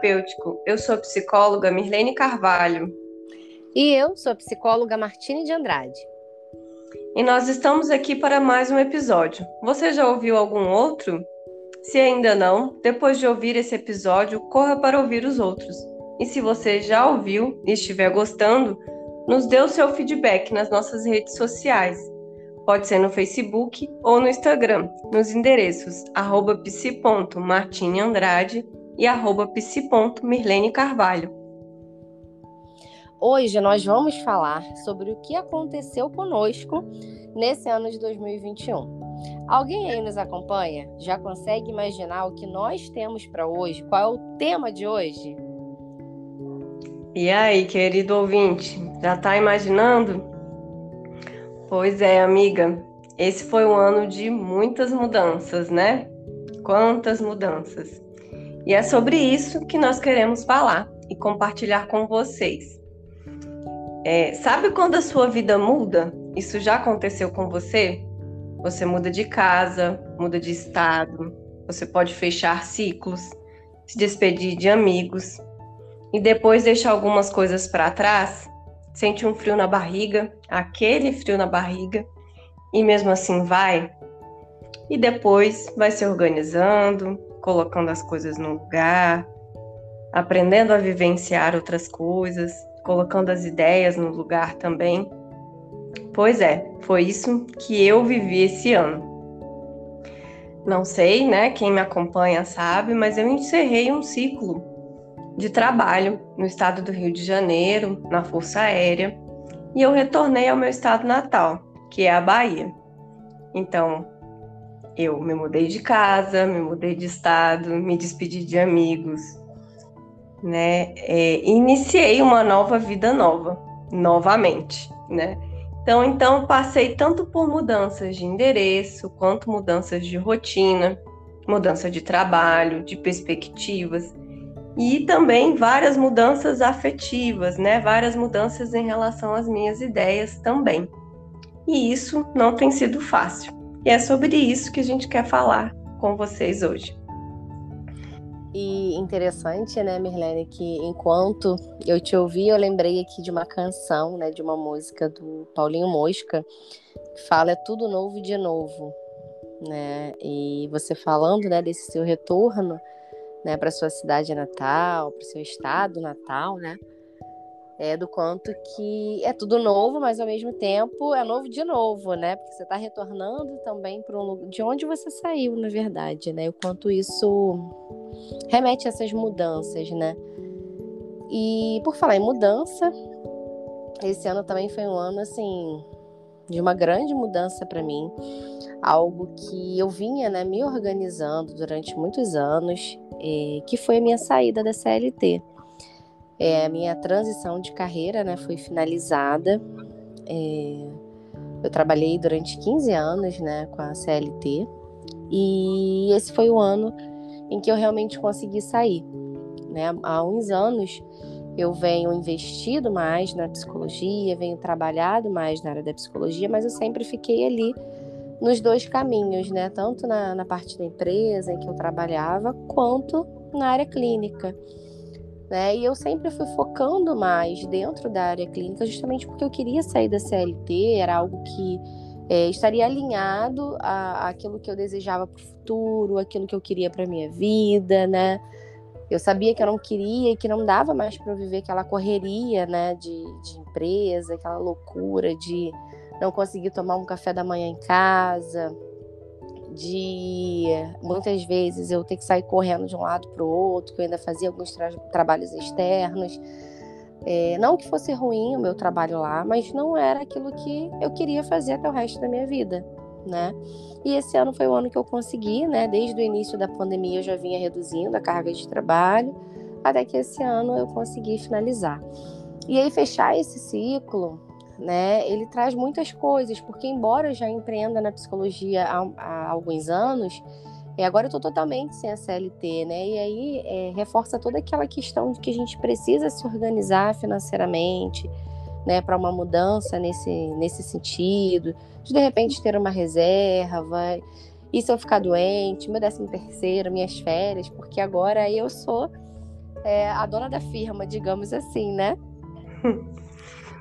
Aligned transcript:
terapêutico. 0.00 0.60
Eu 0.66 0.78
sou 0.78 0.94
a 0.94 0.98
psicóloga 0.98 1.70
Mirlene 1.70 2.14
Carvalho. 2.14 2.92
E 3.74 3.94
eu 3.94 4.16
sou 4.16 4.32
a 4.32 4.34
psicóloga 4.34 4.96
Martine 4.96 5.44
de 5.44 5.52
Andrade. 5.52 6.00
E 7.14 7.22
nós 7.22 7.48
estamos 7.48 7.90
aqui 7.90 8.16
para 8.16 8.40
mais 8.40 8.70
um 8.70 8.78
episódio. 8.78 9.46
Você 9.62 9.92
já 9.92 10.08
ouviu 10.08 10.36
algum 10.36 10.68
outro? 10.68 11.22
Se 11.82 11.98
ainda 11.98 12.34
não, 12.34 12.78
depois 12.82 13.18
de 13.18 13.26
ouvir 13.26 13.56
esse 13.56 13.74
episódio, 13.74 14.40
corra 14.48 14.76
para 14.76 14.98
ouvir 14.98 15.24
os 15.24 15.38
outros. 15.38 15.76
E 16.18 16.26
se 16.26 16.40
você 16.40 16.80
já 16.80 17.08
ouviu 17.08 17.62
e 17.66 17.72
estiver 17.72 18.10
gostando, 18.10 18.78
nos 19.28 19.46
dê 19.46 19.60
o 19.60 19.68
seu 19.68 19.94
feedback 19.94 20.52
nas 20.52 20.70
nossas 20.70 21.06
redes 21.06 21.36
sociais. 21.36 21.98
Pode 22.66 22.86
ser 22.86 22.98
no 22.98 23.10
Facebook 23.10 23.88
ou 24.02 24.20
no 24.20 24.28
Instagram, 24.28 24.88
nos 25.12 25.30
endereços 25.30 26.04
arroba 26.14 26.58
psi.martineandrade 26.58 28.64
e 29.00 29.06
arroba 29.06 29.46
psi.mirlene 29.46 30.70
Hoje 33.18 33.58
nós 33.58 33.82
vamos 33.82 34.14
falar 34.18 34.62
sobre 34.84 35.10
o 35.10 35.16
que 35.22 35.34
aconteceu 35.34 36.10
conosco 36.10 36.84
nesse 37.34 37.70
ano 37.70 37.90
de 37.90 37.98
2021. 37.98 39.00
Alguém 39.48 39.90
aí 39.90 40.02
nos 40.02 40.18
acompanha? 40.18 40.86
Já 40.98 41.18
consegue 41.18 41.70
imaginar 41.70 42.26
o 42.26 42.34
que 42.34 42.46
nós 42.46 42.90
temos 42.90 43.26
para 43.26 43.46
hoje? 43.46 43.82
Qual 43.84 44.02
é 44.02 44.06
o 44.06 44.36
tema 44.36 44.70
de 44.70 44.86
hoje? 44.86 45.34
E 47.14 47.30
aí, 47.30 47.64
querido 47.64 48.14
ouvinte, 48.14 48.78
já 49.00 49.14
está 49.14 49.34
imaginando? 49.34 50.22
Pois 51.68 52.02
é, 52.02 52.20
amiga, 52.20 52.84
esse 53.16 53.44
foi 53.44 53.64
um 53.64 53.74
ano 53.74 54.06
de 54.06 54.28
muitas 54.28 54.92
mudanças, 54.92 55.70
né? 55.70 56.06
Quantas 56.62 57.20
mudanças! 57.20 58.09
E 58.66 58.74
é 58.74 58.82
sobre 58.82 59.16
isso 59.16 59.66
que 59.66 59.78
nós 59.78 59.98
queremos 59.98 60.44
falar 60.44 60.88
e 61.08 61.16
compartilhar 61.16 61.86
com 61.86 62.06
vocês. 62.06 62.80
É, 64.04 64.34
sabe 64.34 64.70
quando 64.70 64.94
a 64.94 65.02
sua 65.02 65.28
vida 65.28 65.58
muda? 65.58 66.12
Isso 66.36 66.60
já 66.60 66.76
aconteceu 66.76 67.30
com 67.30 67.48
você? 67.48 68.02
Você 68.62 68.84
muda 68.84 69.10
de 69.10 69.24
casa, 69.24 70.00
muda 70.18 70.38
de 70.38 70.50
estado, 70.50 71.32
você 71.66 71.86
pode 71.86 72.14
fechar 72.14 72.64
ciclos, 72.64 73.20
se 73.86 73.98
despedir 73.98 74.56
de 74.56 74.68
amigos, 74.68 75.38
e 76.12 76.20
depois 76.20 76.64
deixar 76.64 76.90
algumas 76.90 77.30
coisas 77.30 77.66
para 77.66 77.90
trás, 77.90 78.48
sente 78.92 79.26
um 79.26 79.34
frio 79.34 79.56
na 79.56 79.66
barriga, 79.66 80.32
aquele 80.48 81.12
frio 81.12 81.38
na 81.38 81.46
barriga, 81.46 82.04
e 82.72 82.82
mesmo 82.82 83.10
assim 83.10 83.44
vai. 83.44 83.90
E 84.88 84.98
depois 84.98 85.72
vai 85.76 85.90
se 85.90 86.04
organizando, 86.04 87.18
colocando 87.40 87.90
as 87.90 88.02
coisas 88.02 88.38
no 88.38 88.54
lugar, 88.54 89.26
aprendendo 90.12 90.72
a 90.72 90.78
vivenciar 90.78 91.54
outras 91.54 91.88
coisas, 91.88 92.52
colocando 92.84 93.30
as 93.30 93.44
ideias 93.44 93.96
no 93.96 94.08
lugar 94.08 94.54
também. 94.54 95.10
Pois 96.12 96.40
é, 96.40 96.68
foi 96.80 97.02
isso 97.02 97.46
que 97.58 97.84
eu 97.84 98.04
vivi 98.04 98.42
esse 98.42 98.74
ano. 98.74 99.08
Não 100.66 100.84
sei, 100.84 101.26
né? 101.26 101.50
Quem 101.50 101.72
me 101.72 101.80
acompanha 101.80 102.44
sabe, 102.44 102.94
mas 102.94 103.16
eu 103.16 103.28
encerrei 103.28 103.90
um 103.90 104.02
ciclo 104.02 104.62
de 105.36 105.48
trabalho 105.48 106.20
no 106.36 106.44
estado 106.44 106.82
do 106.82 106.92
Rio 106.92 107.12
de 107.12 107.24
Janeiro, 107.24 108.02
na 108.10 108.22
Força 108.22 108.60
Aérea, 108.60 109.18
e 109.74 109.80
eu 109.80 109.92
retornei 109.92 110.48
ao 110.48 110.56
meu 110.56 110.68
estado 110.68 111.06
natal, 111.06 111.62
que 111.90 112.02
é 112.02 112.12
a 112.12 112.20
Bahia. 112.20 112.70
Então, 113.54 114.06
eu 115.02 115.20
me 115.20 115.34
mudei 115.34 115.66
de 115.66 115.80
casa, 115.80 116.46
me 116.46 116.60
mudei 116.60 116.94
de 116.94 117.06
estado, 117.06 117.70
me 117.70 117.96
despedi 117.96 118.44
de 118.44 118.58
amigos, 118.58 119.20
né? 120.42 120.94
É, 120.96 121.40
iniciei 121.44 122.20
uma 122.22 122.42
nova 122.42 122.78
vida 122.78 123.12
nova, 123.12 123.58
novamente, 123.92 124.90
né? 125.08 125.38
Então, 125.82 126.04
então 126.04 126.46
passei 126.46 126.94
tanto 126.94 127.26
por 127.26 127.48
mudanças 127.48 128.16
de 128.16 128.24
endereço, 128.24 129.10
quanto 129.10 129.50
mudanças 129.50 130.06
de 130.06 130.16
rotina, 130.16 130.98
mudança 131.48 131.90
de 131.90 132.00
trabalho, 132.00 132.84
de 132.84 132.96
perspectivas 132.96 134.14
e 134.76 135.00
também 135.00 135.56
várias 135.56 135.96
mudanças 135.96 136.60
afetivas, 136.60 137.58
né? 137.58 137.80
Várias 137.80 138.14
mudanças 138.14 138.72
em 138.72 138.86
relação 138.86 139.34
às 139.34 139.48
minhas 139.48 139.80
ideias 139.80 140.38
também. 140.38 140.88
E 141.66 141.92
isso 141.92 142.26
não 142.34 142.54
tem 142.54 142.70
sido 142.70 143.00
fácil. 143.00 143.59
E 143.84 143.90
é 143.90 143.98
sobre 143.98 144.36
isso 144.36 144.70
que 144.72 144.80
a 144.80 144.84
gente 144.84 145.08
quer 145.08 145.24
falar 145.24 145.74
com 146.00 146.16
vocês 146.16 146.62
hoje. 146.62 146.98
E 148.52 148.94
interessante, 148.96 149.80
né, 149.82 149.98
Mirlene, 149.98 150.44
que 150.46 150.76
enquanto 150.78 151.56
eu 151.86 152.00
te 152.00 152.16
ouvi, 152.16 152.48
eu 152.48 152.56
lembrei 152.56 153.00
aqui 153.00 153.22
de 153.22 153.30
uma 153.30 153.46
canção, 153.46 154.18
né, 154.18 154.30
de 154.30 154.42
uma 154.42 154.56
música 154.56 155.08
do 155.08 155.48
Paulinho 155.54 155.86
Mosca, 155.86 156.44
que 157.14 157.22
fala 157.28 157.52
é 157.52 157.56
tudo 157.56 157.88
novo 157.88 158.20
de 158.20 158.36
novo, 158.36 158.92
né? 159.68 160.12
E 160.20 160.68
você 160.72 160.96
falando, 160.96 161.48
né, 161.48 161.62
desse 161.62 161.92
seu 161.92 162.02
retorno, 162.02 162.76
né, 163.44 163.56
para 163.56 163.70
sua 163.70 163.88
cidade 163.88 164.34
natal, 164.34 165.12
para 165.12 165.20
o 165.20 165.26
seu 165.26 165.40
estado 165.40 166.00
natal, 166.00 166.56
né? 166.56 166.76
É 167.82 167.96
do 167.96 168.06
quanto 168.06 168.52
que 168.76 169.24
é 169.24 169.32
tudo 169.32 169.58
novo, 169.58 169.98
mas 170.00 170.20
ao 170.20 170.26
mesmo 170.26 170.52
tempo 170.52 171.14
é 171.14 171.24
novo 171.24 171.48
de 171.48 171.64
novo, 171.64 172.12
né? 172.12 172.36
Porque 172.36 172.52
você 172.52 172.62
está 172.62 172.76
retornando 172.76 173.56
também 173.64 174.02
para 174.02 174.18
um 174.18 174.22
lugar 174.22 174.50
de 174.50 174.62
onde 174.62 174.84
você 174.84 175.10
saiu, 175.10 175.56
na 175.56 175.70
verdade, 175.70 176.30
né? 176.30 176.50
O 176.50 176.52
quanto 176.52 176.90
isso 176.90 177.58
remete 178.50 178.86
a 178.86 178.90
essas 178.90 179.10
mudanças, 179.14 179.90
né? 179.92 180.14
E 181.30 181.80
por 181.82 181.96
falar 181.96 182.16
em 182.16 182.20
mudança, 182.20 182.92
esse 184.04 184.28
ano 184.28 184.44
também 184.44 184.68
foi 184.68 184.86
um 184.86 184.94
ano 184.94 185.20
assim 185.20 185.82
de 186.50 186.60
uma 186.60 186.74
grande 186.74 187.14
mudança 187.14 187.64
para 187.64 187.82
mim, 187.82 188.10
algo 188.82 189.28
que 189.36 189.78
eu 189.78 189.88
vinha, 189.88 190.28
né, 190.28 190.44
me 190.44 190.62
organizando 190.64 191.54
durante 191.54 191.96
muitos 191.96 192.34
anos 192.34 192.98
é, 193.20 193.60
que 193.66 193.76
foi 193.76 193.98
a 193.98 194.00
minha 194.00 194.18
saída 194.18 194.64
da 194.64 194.72
CLT. 194.72 195.40
É, 196.40 196.64
a 196.64 196.68
minha 196.70 196.96
transição 196.96 197.60
de 197.60 197.70
carreira 197.72 198.24
né, 198.24 198.36
foi 198.38 198.56
finalizada. 198.56 199.60
É, 200.26 200.88
eu 201.62 201.70
trabalhei 201.70 202.18
durante 202.18 202.58
15 202.58 202.90
anos 202.92 203.38
né, 203.38 203.66
com 203.66 203.82
a 203.82 203.94
CLT 203.94 204.66
e 205.30 206.12
esse 206.14 206.32
foi 206.32 206.48
o 206.48 206.58
ano 206.58 206.92
em 207.50 207.60
que 207.60 207.70
eu 207.70 207.76
realmente 207.76 208.18
consegui 208.18 208.62
sair. 208.62 209.04
Né? 209.68 209.94
Há 210.02 210.24
uns 210.24 210.50
anos 210.50 211.02
eu 211.58 211.74
venho 211.74 212.12
investido 212.12 212.90
mais 212.90 213.34
na 213.34 213.48
psicologia, 213.48 214.34
venho 214.36 214.56
trabalhado 214.56 215.28
mais 215.28 215.62
na 215.62 215.70
área 215.70 215.82
da 215.82 215.92
psicologia, 215.92 216.48
mas 216.48 216.64
eu 216.64 216.70
sempre 216.70 217.04
fiquei 217.04 217.46
ali 217.46 217.74
nos 218.40 218.60
dois 218.60 218.86
caminhos, 218.86 219.50
né? 219.50 219.68
Tanto 219.68 220.06
na, 220.06 220.34
na 220.34 220.44
parte 220.46 220.78
da 220.78 220.84
empresa 220.84 221.52
em 221.52 221.58
que 221.58 221.68
eu 221.68 221.74
trabalhava, 221.74 222.54
quanto 222.68 223.26
na 223.52 223.68
área 223.68 223.84
clínica. 223.84 224.56
Né? 225.50 225.76
E 225.76 225.84
eu 225.84 225.96
sempre 225.96 226.30
fui 226.30 226.46
focando 226.54 227.16
mais 227.16 227.66
dentro 227.66 228.08
da 228.08 228.22
área 228.22 228.46
clínica, 228.46 228.86
justamente 228.86 229.26
porque 229.26 229.42
eu 229.42 229.50
queria 229.50 229.82
sair 229.82 230.08
da 230.08 230.20
CLT, 230.20 230.94
era 230.94 231.16
algo 231.16 231.42
que 231.42 231.80
é, 232.28 232.48
estaria 232.48 232.86
alinhado 232.86 233.76
àquilo 233.80 234.60
que 234.60 234.70
eu 234.70 234.76
desejava 234.76 235.26
para 235.26 235.42
o 235.42 235.44
futuro, 235.44 236.18
aquilo 236.18 236.46
que 236.46 236.54
eu 236.54 236.60
queria 236.60 236.88
para 236.88 237.04
minha 237.04 237.28
vida, 237.32 238.06
né? 238.06 238.40
Eu 239.10 239.18
sabia 239.18 239.52
que 239.52 239.60
eu 239.60 239.66
não 239.66 239.76
queria 239.76 240.30
e 240.30 240.36
que 240.36 240.46
não 240.46 240.64
dava 240.64 240.94
mais 240.94 241.18
para 241.18 241.32
eu 241.32 241.36
viver 241.36 241.56
aquela 241.56 241.82
correria, 241.82 242.64
né, 242.64 242.94
de, 242.94 243.24
de 243.42 243.58
empresa, 243.58 244.34
aquela 244.34 244.58
loucura 244.58 245.34
de 245.34 245.72
não 246.20 246.30
conseguir 246.30 246.70
tomar 246.70 246.94
um 246.94 247.04
café 247.04 247.32
da 247.32 247.42
manhã 247.42 247.66
em 247.66 247.80
casa, 247.80 248.72
de 249.72 250.66
muitas 251.02 251.44
vezes 251.44 251.90
eu 251.90 252.04
ter 252.04 252.16
que 252.16 252.24
sair 252.24 252.42
correndo 252.42 252.86
de 252.86 252.96
um 252.96 253.00
lado 253.00 253.28
para 253.28 253.44
o 253.44 253.48
outro, 253.48 253.94
que 253.94 254.00
eu 254.00 254.04
ainda 254.04 254.18
fazia 254.18 254.48
alguns 254.48 254.72
tra 254.72 254.90
trabalhos 255.12 255.52
externos. 255.52 256.40
É, 257.24 257.58
não 257.58 257.76
que 257.76 257.88
fosse 257.88 258.12
ruim 258.12 258.56
o 258.56 258.58
meu 258.58 258.74
trabalho 258.74 259.20
lá, 259.20 259.44
mas 259.44 259.72
não 259.72 259.96
era 259.96 260.22
aquilo 260.22 260.52
que 260.52 260.90
eu 261.00 261.10
queria 261.10 261.44
fazer 261.44 261.74
até 261.74 261.88
o 261.88 261.92
resto 261.92 262.18
da 262.20 262.28
minha 262.28 262.46
vida, 262.46 262.84
né? 263.26 263.52
E 264.04 264.14
esse 264.14 264.36
ano 264.38 264.54
foi 264.54 264.66
o 264.66 264.72
ano 264.72 264.88
que 264.88 264.96
eu 264.96 265.04
consegui, 265.04 265.66
né? 265.66 265.86
Desde 265.86 266.18
o 266.18 266.24
início 266.24 266.58
da 266.58 266.66
pandemia 266.66 267.18
eu 267.18 267.22
já 267.22 267.36
vinha 267.36 267.58
reduzindo 267.58 268.16
a 268.16 268.20
carga 268.20 268.50
de 268.52 268.66
trabalho, 268.66 269.34
até 269.84 270.04
que 270.04 270.16
esse 270.16 270.42
ano 270.42 270.78
eu 270.78 270.86
consegui 270.86 271.38
finalizar. 271.38 272.02
E 272.66 272.78
aí 272.78 272.90
fechar 272.90 273.36
esse 273.38 273.58
ciclo 273.58 274.40
né? 274.80 275.28
Ele 275.28 275.46
traz 275.46 275.74
muitas 275.74 276.10
coisas, 276.10 276.60
porque 276.60 276.86
embora 276.86 277.28
eu 277.28 277.34
já 277.34 277.48
empreenda 277.48 278.00
na 278.00 278.10
psicologia 278.10 278.84
há, 278.84 279.08
há 279.16 279.50
alguns 279.50 279.88
anos, 279.88 280.42
é, 280.96 281.04
agora 281.04 281.26
eu 281.26 281.28
estou 281.28 281.40
totalmente 281.40 281.94
sem 281.96 282.10
a 282.10 282.16
CLT, 282.16 282.84
né? 282.86 283.08
E 283.08 283.18
aí 283.18 283.62
é, 283.64 283.92
reforça 283.94 284.38
toda 284.38 284.58
aquela 284.58 284.86
questão 284.86 285.32
de 285.32 285.40
que 285.40 285.50
a 285.50 285.54
gente 285.54 285.78
precisa 285.78 286.28
se 286.30 286.46
organizar 286.46 287.14
financeiramente, 287.14 288.28
né? 288.86 289.00
Para 289.00 289.16
uma 289.16 289.30
mudança 289.30 289.98
nesse, 289.98 290.30
nesse 290.56 290.82
sentido, 290.82 291.74
de 292.02 292.12
de 292.12 292.20
repente 292.20 292.62
ter 292.62 292.76
uma 292.76 292.90
reserva. 292.90 294.18
E 294.72 294.80
se 294.82 294.90
eu 294.90 294.98
ficar 294.98 295.18
doente, 295.18 295.90
meu 295.90 296.00
décimo 296.00 296.28
terceiro, 296.28 296.92
minhas 296.92 297.18
férias, 297.18 297.68
porque 297.68 298.00
agora 298.00 298.50
eu 298.50 298.70
sou 298.70 299.10
é, 299.84 300.10
a 300.10 300.24
dona 300.26 300.48
da 300.48 300.60
firma, 300.60 301.06
digamos 301.06 301.52
assim, 301.52 301.92
né? 301.92 302.16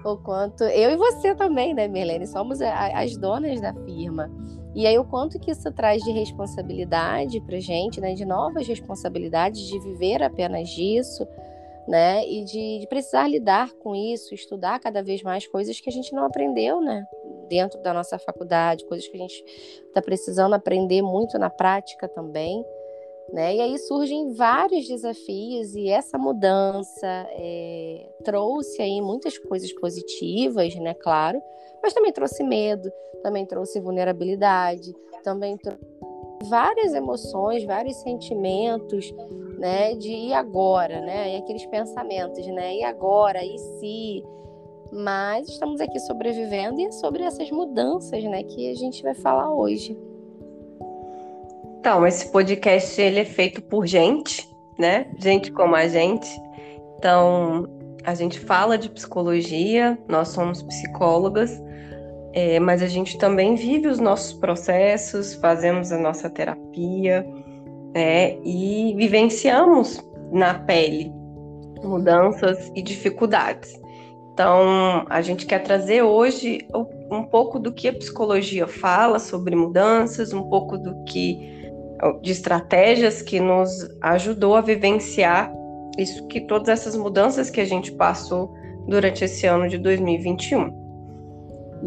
o 0.03 0.17
quanto 0.17 0.63
eu 0.63 0.91
e 0.91 0.95
você 0.95 1.35
também, 1.35 1.73
né, 1.73 1.87
Merlene, 1.87 2.27
somos 2.27 2.61
as 2.61 3.17
donas 3.17 3.59
da 3.59 3.73
firma. 3.73 4.29
E 4.75 4.85
aí 4.85 4.97
o 4.97 5.03
quanto 5.03 5.39
que 5.39 5.51
isso 5.51 5.71
traz 5.71 6.01
de 6.03 6.11
responsabilidade 6.11 7.41
para 7.41 7.59
gente, 7.59 7.99
né, 7.99 8.13
de 8.13 8.25
novas 8.25 8.67
responsabilidades, 8.67 9.61
de 9.61 9.79
viver 9.79 10.21
apenas 10.21 10.69
disso, 10.69 11.27
né, 11.87 12.23
e 12.27 12.43
de, 12.45 12.79
de 12.79 12.87
precisar 12.87 13.27
lidar 13.27 13.71
com 13.73 13.95
isso, 13.95 14.33
estudar 14.33 14.79
cada 14.79 15.01
vez 15.01 15.23
mais 15.23 15.47
coisas 15.47 15.79
que 15.79 15.89
a 15.89 15.91
gente 15.91 16.13
não 16.13 16.23
aprendeu, 16.23 16.81
né, 16.81 17.03
dentro 17.49 17.81
da 17.81 17.93
nossa 17.93 18.19
faculdade, 18.19 18.85
coisas 18.85 19.07
que 19.07 19.17
a 19.17 19.19
gente 19.19 19.43
está 19.87 20.01
precisando 20.01 20.53
aprender 20.53 21.01
muito 21.01 21.37
na 21.39 21.49
prática 21.49 22.07
também. 22.07 22.63
Né? 23.33 23.57
E 23.57 23.61
aí 23.61 23.77
surgem 23.77 24.33
vários 24.33 24.87
desafios 24.87 25.75
e 25.75 25.87
essa 25.89 26.17
mudança 26.17 27.07
é, 27.31 28.09
trouxe 28.23 28.81
aí 28.81 28.99
muitas 29.01 29.37
coisas 29.37 29.71
positivas, 29.73 30.73
né? 30.75 30.95
Claro, 30.95 31.39
mas 31.81 31.93
também 31.93 32.11
trouxe 32.11 32.43
medo, 32.43 32.91
também 33.21 33.45
trouxe 33.45 33.79
vulnerabilidade, 33.79 34.95
também 35.23 35.57
trouxe 35.57 35.85
várias 36.47 36.93
emoções, 36.93 37.63
vários 37.65 37.97
sentimentos, 37.97 39.13
né? 39.57 39.93
De 39.95 40.09
e 40.09 40.33
agora, 40.33 41.01
né? 41.01 41.35
E 41.35 41.37
aqueles 41.37 41.65
pensamentos, 41.65 42.45
né? 42.47 42.77
E 42.77 42.83
agora, 42.83 43.43
e 43.43 43.57
se? 43.57 44.23
Mas 44.91 45.47
estamos 45.47 45.79
aqui 45.81 45.99
sobrevivendo 45.99 46.79
e 46.79 46.85
é 46.85 46.91
sobre 46.91 47.23
essas 47.23 47.51
mudanças, 47.51 48.23
né? 48.23 48.43
Que 48.43 48.71
a 48.71 48.75
gente 48.75 49.03
vai 49.03 49.13
falar 49.13 49.53
hoje. 49.53 49.95
Então, 51.79 52.05
esse 52.05 52.29
podcast 52.29 53.01
ele 53.01 53.21
é 53.21 53.25
feito 53.25 53.61
por 53.61 53.87
gente, 53.87 54.45
né? 54.77 55.09
Gente 55.17 55.49
como 55.49 55.75
a 55.75 55.87
gente. 55.87 56.29
Então, 56.97 57.65
a 58.03 58.13
gente 58.13 58.37
fala 58.37 58.77
de 58.77 58.89
psicologia, 58.89 59.97
nós 60.09 60.27
somos 60.27 60.61
psicólogas, 60.61 61.57
é, 62.33 62.59
mas 62.59 62.83
a 62.83 62.87
gente 62.87 63.17
também 63.17 63.55
vive 63.55 63.87
os 63.87 63.97
nossos 63.97 64.33
processos, 64.33 65.35
fazemos 65.35 65.93
a 65.93 65.97
nossa 65.97 66.29
terapia, 66.29 67.25
né? 67.95 68.37
E 68.43 68.93
vivenciamos 68.97 70.05
na 70.33 70.55
pele 70.55 71.13
mudanças 71.81 72.69
e 72.75 72.81
dificuldades. 72.81 73.73
Então, 74.33 75.05
a 75.09 75.21
gente 75.21 75.45
quer 75.45 75.59
trazer 75.59 76.01
hoje 76.01 76.67
um 77.09 77.23
pouco 77.23 77.57
do 77.57 77.71
que 77.71 77.87
a 77.87 77.93
psicologia 77.93 78.67
fala 78.67 79.17
sobre 79.17 79.55
mudanças, 79.55 80.33
um 80.33 80.43
pouco 80.43 80.77
do 80.77 81.05
que 81.05 81.58
de 82.21 82.31
estratégias 82.31 83.21
que 83.21 83.39
nos 83.39 83.69
ajudou 84.01 84.55
a 84.55 84.61
vivenciar 84.61 85.51
isso 85.97 86.27
que 86.27 86.41
todas 86.41 86.69
essas 86.69 86.95
mudanças 86.95 87.49
que 87.49 87.59
a 87.59 87.65
gente 87.65 87.91
passou 87.91 88.53
durante 88.87 89.23
esse 89.25 89.45
ano 89.45 89.67
de 89.67 89.77
2021. 89.77 90.79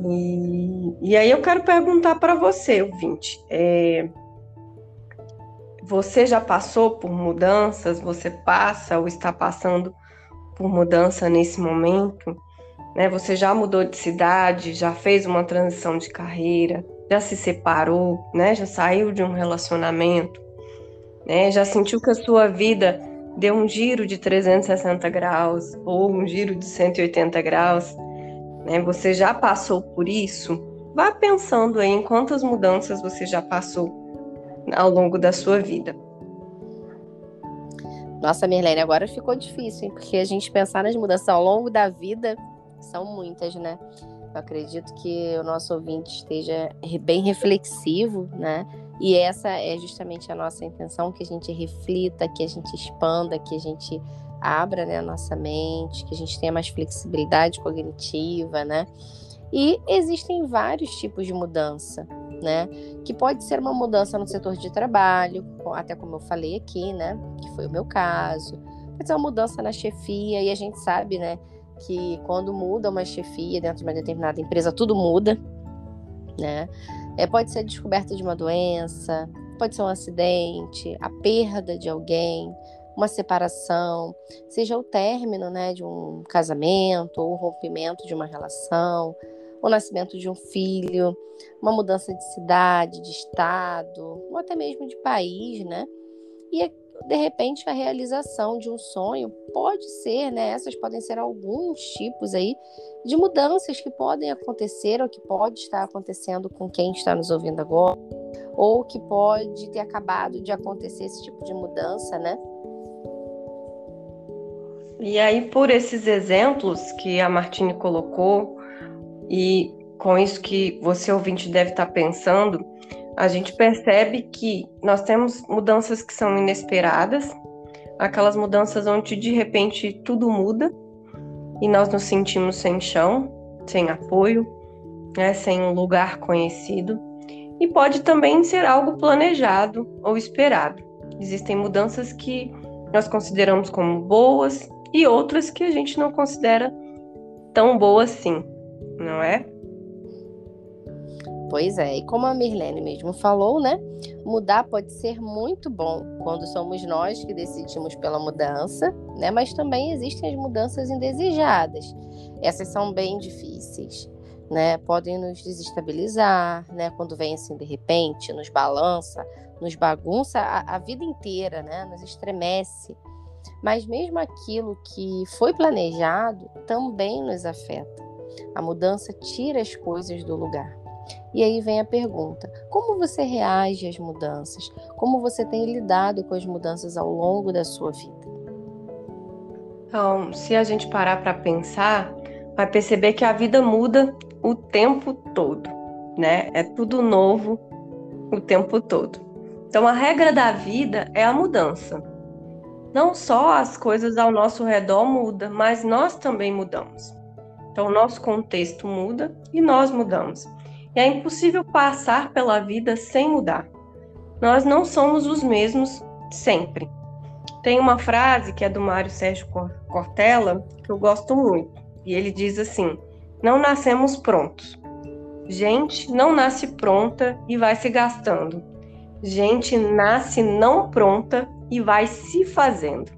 E, 0.05 1.11
e 1.11 1.17
aí 1.17 1.31
eu 1.31 1.41
quero 1.41 1.63
perguntar 1.63 2.17
para 2.17 2.35
você, 2.35 2.83
ouvinte, 2.83 3.43
é, 3.51 4.09
você 5.83 6.27
já 6.27 6.41
passou 6.41 6.93
por 6.93 7.11
mudanças? 7.11 8.01
Você 8.01 8.31
passa 8.31 8.99
ou 8.99 9.07
está 9.07 9.33
passando 9.33 9.95
por 10.57 10.69
mudança 10.69 11.29
nesse 11.29 11.61
momento? 11.61 12.37
Né? 12.95 13.09
Você 13.09 13.35
já 13.35 13.55
mudou 13.55 13.85
de 13.85 13.97
cidade? 13.97 14.75
Já 14.75 14.93
fez 14.93 15.27
uma 15.27 15.45
transição 15.45 15.99
de 15.99 16.09
carreira? 16.11 16.85
Já 17.13 17.21
se 17.21 17.37
separou, 17.37 18.25
né? 18.33 18.55
Já 18.55 18.65
saiu 18.65 19.13
de 19.13 19.23
um 19.23 19.33
relacionamento, 19.33 20.41
né? 21.27 21.51
Já 21.51 21.63
sentiu 21.63 22.01
que 22.01 22.11
a 22.11 22.15
sua 22.15 22.49
vida 22.49 22.99
deu 23.37 23.55
um 23.55 23.69
giro 23.69 24.07
de 24.07 24.17
360 24.17 25.09
graus 25.11 25.79
ou 25.85 26.11
um 26.11 26.27
giro 26.27 26.55
de 26.55 26.65
180 26.65 27.43
graus, 27.43 27.95
né? 28.65 28.81
Você 28.81 29.13
já 29.13 29.35
passou 29.35 29.83
por 29.83 30.09
isso? 30.09 30.59
Vá 30.95 31.13
pensando 31.13 31.81
aí 31.81 31.91
em 31.91 32.03
quantas 32.03 32.43
mudanças 32.43 33.03
você 33.03 33.27
já 33.27 33.43
passou 33.43 33.91
ao 34.75 34.89
longo 34.89 35.19
da 35.19 35.33
sua 35.33 35.59
vida. 35.59 35.95
Nossa, 38.23 38.47
Mirlene, 38.47 38.81
agora 38.81 39.07
ficou 39.07 39.35
difícil, 39.35 39.85
hein? 39.85 39.91
porque 39.91 40.17
a 40.17 40.25
gente 40.25 40.51
pensar 40.51 40.85
nas 40.85 40.97
mudanças 40.97 41.29
ao 41.29 41.43
longo 41.43 41.69
da 41.69 41.91
vida 41.91 42.37
são 42.81 43.05
muitas, 43.05 43.55
né? 43.55 43.79
Eu 44.35 44.41
acredito 44.41 44.95
que 44.95 45.37
o 45.39 45.43
nosso 45.43 45.75
ouvinte 45.75 46.11
esteja 46.11 46.75
bem 47.03 47.23
reflexivo, 47.23 48.29
né? 48.33 48.67
E 49.01 49.15
essa 49.17 49.49
é 49.49 49.77
justamente 49.79 50.31
a 50.31 50.35
nossa 50.35 50.65
intenção, 50.65 51.13
que 51.13 51.23
a 51.23 51.27
gente 51.27 51.53
reflita, 51.53 52.29
que 52.29 52.45
a 52.45 52.49
gente 52.49 52.73
expanda, 52.75 53.39
que 53.39 53.55
a 53.55 53.59
gente 53.59 54.01
abra 54.41 54.85
né, 54.85 54.99
a 54.99 55.03
nossa 55.03 55.37
mente, 55.37 56.05
que 56.05 56.15
a 56.15 56.17
gente 56.17 56.39
tenha 56.41 56.53
mais 56.53 56.69
flexibilidade 56.69 57.61
cognitiva, 57.61 58.65
né? 58.65 58.87
E 59.53 59.79
existem 59.87 60.47
vários 60.47 60.91
tipos 60.97 61.27
de 61.27 61.35
mudança, 61.35 62.07
né? 62.43 62.67
Que 63.05 63.13
pode 63.13 63.45
ser 63.45 63.61
uma 63.61 63.75
mudança 63.75 64.19
no 64.19 64.27
setor 64.27 64.57
de 64.57 64.73
trabalho, 64.73 65.45
até 65.75 65.95
como 65.95 66.17
eu 66.17 66.21
falei 66.21 66.57
aqui, 66.57 66.93
né? 66.95 67.19
Que 67.43 67.51
foi 67.55 67.67
o 67.67 67.71
meu 67.71 67.85
caso. 67.85 68.57
Pode 68.97 69.07
ser 69.07 69.13
uma 69.13 69.23
mudança 69.23 69.61
na 69.63 69.73
chefia, 69.73 70.43
e 70.43 70.51
a 70.51 70.55
gente 70.55 70.79
sabe, 70.81 71.19
né? 71.19 71.39
Que 71.81 72.21
quando 72.27 72.53
muda 72.53 72.91
uma 72.91 73.05
chefia 73.05 73.61
dentro 73.61 73.79
de 73.79 73.85
uma 73.85 73.95
determinada 73.95 74.41
empresa, 74.41 74.73
tudo 74.73 74.95
muda, 74.95 75.39
né? 76.39 76.69
É, 77.19 77.27
pode 77.27 77.51
ser 77.51 77.61
a 77.61 77.63
descoberta 77.63 78.15
de 78.15 78.23
uma 78.23 78.35
doença, 78.35 79.29
pode 79.59 79.77
ser 79.77 79.83
um 79.83 79.87
acidente, 79.87 80.97
a 81.01 81.11
perda 81.23 81.79
de 81.79 81.89
alguém, 81.89 82.55
uma 82.97 83.09
separação, 83.09 84.15
seja 84.49 84.79
o 84.79 84.83
término 84.83 85.51
né, 85.51 85.73
de 85.75 85.85
um 85.85 86.23
casamento 86.29 87.19
ou 87.19 87.33
o 87.33 87.37
rompimento 87.37 88.07
de 88.07 88.15
uma 88.15 88.27
relação, 88.27 89.15
o 89.63 89.69
nascimento 89.69 90.19
de 90.19 90.29
um 90.29 90.35
filho, 90.35 91.17
uma 91.61 91.73
mudança 91.73 92.15
de 92.15 92.25
cidade, 92.35 93.01
de 93.01 93.11
estado, 93.11 94.23
ou 94.31 94.37
até 94.39 94.57
mesmo 94.57 94.87
de 94.87 94.97
país, 94.97 95.65
né? 95.65 95.87
E 96.51 96.63
de 97.07 97.17
repente 97.17 97.69
a 97.69 97.73
realização 97.73 98.59
de 98.59 98.71
um 98.71 98.79
sonho 98.79 99.31
pode 99.53 99.87
ser, 100.03 100.31
né? 100.31 100.51
Essas 100.51 100.75
podem 100.77 101.01
ser 101.01 101.19
alguns 101.19 101.81
tipos 101.81 102.35
aí 102.35 102.55
de 103.05 103.17
mudanças 103.17 103.81
que 103.81 103.91
podem 103.91 104.31
acontecer 104.31 105.01
ou 105.03 105.09
que 105.09 105.21
pode 105.23 105.61
estar 105.61 105.83
acontecendo 105.85 106.49
com 106.49 106.71
quem 106.71 106.93
está 106.93 107.15
nos 107.15 107.31
ouvindo 107.31 107.61
agora, 107.61 107.99
ou 108.55 108.85
que 108.85 109.01
pode 109.01 109.71
ter 109.71 109.81
acabado 109.81 110.41
de 110.41 110.53
acontecer 110.53 111.05
esse 111.05 111.23
tipo 111.23 111.43
de 111.45 111.53
mudança, 111.53 112.19
né? 112.19 112.39
E 115.01 115.19
aí, 115.19 115.49
por 115.49 115.69
esses 115.69 116.07
exemplos 116.07 116.93
que 116.93 117.21
a 117.21 117.29
Martine 117.29 117.75
colocou, 117.75 118.57
e 119.29 119.75
com 119.99 120.17
isso 120.17 120.41
que 120.41 120.79
você 120.81 121.11
ouvinte 121.11 121.49
deve 121.49 121.71
estar 121.71 121.87
pensando, 121.87 122.65
a 123.17 123.29
gente 123.29 123.55
percebe 123.55 124.23
que 124.23 124.67
nós 124.83 125.03
temos 125.03 125.43
mudanças 125.49 126.03
que 126.03 126.15
são 126.15 126.37
inesperadas, 126.39 127.31
aquelas 127.99 128.37
mudanças 128.37 128.87
onde 128.87 129.17
de 129.17 129.33
repente 129.33 129.93
tudo 130.05 130.31
muda 130.31 130.73
e 131.61 131.69
nós 131.69 131.89
nos 131.89 132.03
sentimos 132.03 132.57
sem 132.57 132.81
chão, 132.81 133.31
sem 133.67 133.89
apoio, 133.89 134.47
né, 135.17 135.35
sem 135.35 135.61
um 135.61 135.73
lugar 135.73 136.19
conhecido. 136.19 136.99
E 137.61 137.69
pode 137.69 138.03
também 138.03 138.43
ser 138.43 138.65
algo 138.65 138.97
planejado 138.97 139.87
ou 140.03 140.17
esperado. 140.17 140.83
Existem 141.21 141.55
mudanças 141.55 142.13
que 142.13 142.51
nós 142.93 143.07
consideramos 143.07 143.71
como 143.71 144.01
boas 144.01 144.69
e 144.93 145.07
outras 145.07 145.51
que 145.51 145.63
a 145.63 145.71
gente 145.71 145.99
não 145.99 146.11
considera 146.11 146.73
tão 147.55 147.79
boas 147.79 148.13
assim, 148.13 148.43
não 148.99 149.23
é? 149.23 149.47
Pois 151.53 151.77
é, 151.77 151.99
e 151.99 152.07
como 152.07 152.25
a 152.25 152.33
Mirlene 152.33 152.81
mesmo 152.81 153.13
falou, 153.13 153.61
né? 153.61 153.79
Mudar 154.25 154.65
pode 154.65 154.91
ser 154.91 155.21
muito 155.21 155.69
bom 155.69 156.03
quando 156.23 156.47
somos 156.47 156.83
nós 156.87 157.23
que 157.27 157.35
decidimos 157.35 157.95
pela 157.97 158.19
mudança, 158.19 158.91
né? 159.19 159.31
Mas 159.31 159.53
também 159.53 159.93
existem 159.93 160.31
as 160.31 160.37
mudanças 160.41 160.89
indesejadas. 160.89 161.95
Essas 162.41 162.69
são 162.69 162.95
bem 162.95 163.19
difíceis, 163.19 164.09
né? 164.51 164.79
Podem 164.79 165.19
nos 165.19 165.43
desestabilizar, 165.43 166.65
né? 166.73 166.89
Quando 166.97 167.17
vem 167.17 167.35
assim 167.35 167.55
de 167.59 167.67
repente, 167.67 168.33
nos 168.33 168.49
balança, 168.49 169.23
nos 169.61 169.75
bagunça 169.75 170.39
a, 170.39 170.77
a 170.77 170.79
vida 170.79 171.05
inteira, 171.05 171.63
né? 171.63 171.85
Nos 171.85 172.01
estremece. 172.03 172.97
Mas 173.63 173.85
mesmo 173.85 174.19
aquilo 174.19 174.75
que 174.95 175.25
foi 175.37 175.53
planejado 175.53 176.49
também 176.67 177.23
nos 177.23 177.45
afeta. 177.45 178.03
A 178.55 178.63
mudança 178.63 179.13
tira 179.13 179.61
as 179.61 179.77
coisas 179.77 180.25
do 180.25 180.35
lugar. 180.35 180.81
E 181.35 181.43
aí 181.43 181.61
vem 181.61 181.81
a 181.81 181.85
pergunta: 181.85 182.51
como 182.71 182.99
você 182.99 183.23
reage 183.23 183.89
às 183.89 183.99
mudanças? 183.99 184.69
Como 184.97 185.21
você 185.21 185.45
tem 185.45 185.65
lidado 185.65 186.25
com 186.25 186.35
as 186.35 186.45
mudanças 186.45 186.97
ao 186.97 187.11
longo 187.11 187.53
da 187.53 187.65
sua 187.65 187.91
vida? 187.93 188.23
Então, 189.87 190.33
se 190.33 190.57
a 190.57 190.65
gente 190.65 190.89
parar 190.89 191.23
para 191.23 191.35
pensar, 191.35 192.15
vai 192.57 192.67
perceber 192.67 193.13
que 193.13 193.25
a 193.25 193.33
vida 193.33 193.61
muda 193.61 194.17
o 194.43 194.55
tempo 194.55 195.13
todo, 195.35 195.69
né? 196.17 196.49
É 196.55 196.63
tudo 196.63 197.03
novo 197.03 197.61
o 198.33 198.41
tempo 198.41 198.81
todo. 198.81 199.21
Então, 199.69 199.87
a 199.87 199.93
regra 199.93 200.33
da 200.33 200.53
vida 200.53 201.11
é 201.15 201.25
a 201.25 201.33
mudança. 201.33 202.03
não 202.95 203.15
só 203.15 203.55
as 203.55 203.77
coisas 203.77 204.19
ao 204.19 204.31
nosso 204.31 204.65
redor 204.65 205.05
mudam, 205.05 205.51
mas 205.53 205.83
nós 205.83 206.17
também 206.17 206.53
mudamos. 206.53 207.15
Então, 207.71 207.87
o 207.87 207.91
nosso 207.91 208.21
contexto 208.21 208.87
muda 208.87 209.35
e 209.53 209.61
nós 209.61 209.91
mudamos. 209.91 210.47
E 210.95 211.01
é 211.01 211.07
impossível 211.07 211.65
passar 211.65 212.33
pela 212.33 212.61
vida 212.61 212.97
sem 212.97 213.31
mudar. 213.31 213.67
Nós 214.41 214.65
não 214.65 214.85
somos 214.85 215.27
os 215.27 215.43
mesmos 215.43 216.03
sempre. 216.31 216.91
Tem 217.63 217.79
uma 217.79 217.99
frase 217.99 218.53
que 218.53 218.65
é 218.65 218.69
do 218.69 218.81
Mário 218.81 219.11
Sérgio 219.11 219.47
Cortella 219.89 220.67
que 220.83 220.91
eu 220.91 220.99
gosto 220.99 221.37
muito. 221.37 221.81
E 222.05 222.15
ele 222.15 222.31
diz 222.31 222.59
assim: 222.59 222.99
Não 223.43 223.59
nascemos 223.59 224.17
prontos. 224.17 224.79
Gente 225.49 226.11
não 226.11 226.35
nasce 226.35 226.69
pronta 226.69 227.39
e 227.49 227.57
vai 227.57 227.77
se 227.77 227.89
gastando. 227.89 228.63
Gente 229.23 229.77
nasce 229.77 230.43
não 230.43 230.91
pronta 230.91 231.49
e 231.71 231.81
vai 231.81 232.07
se 232.07 232.45
fazendo. 232.45 233.11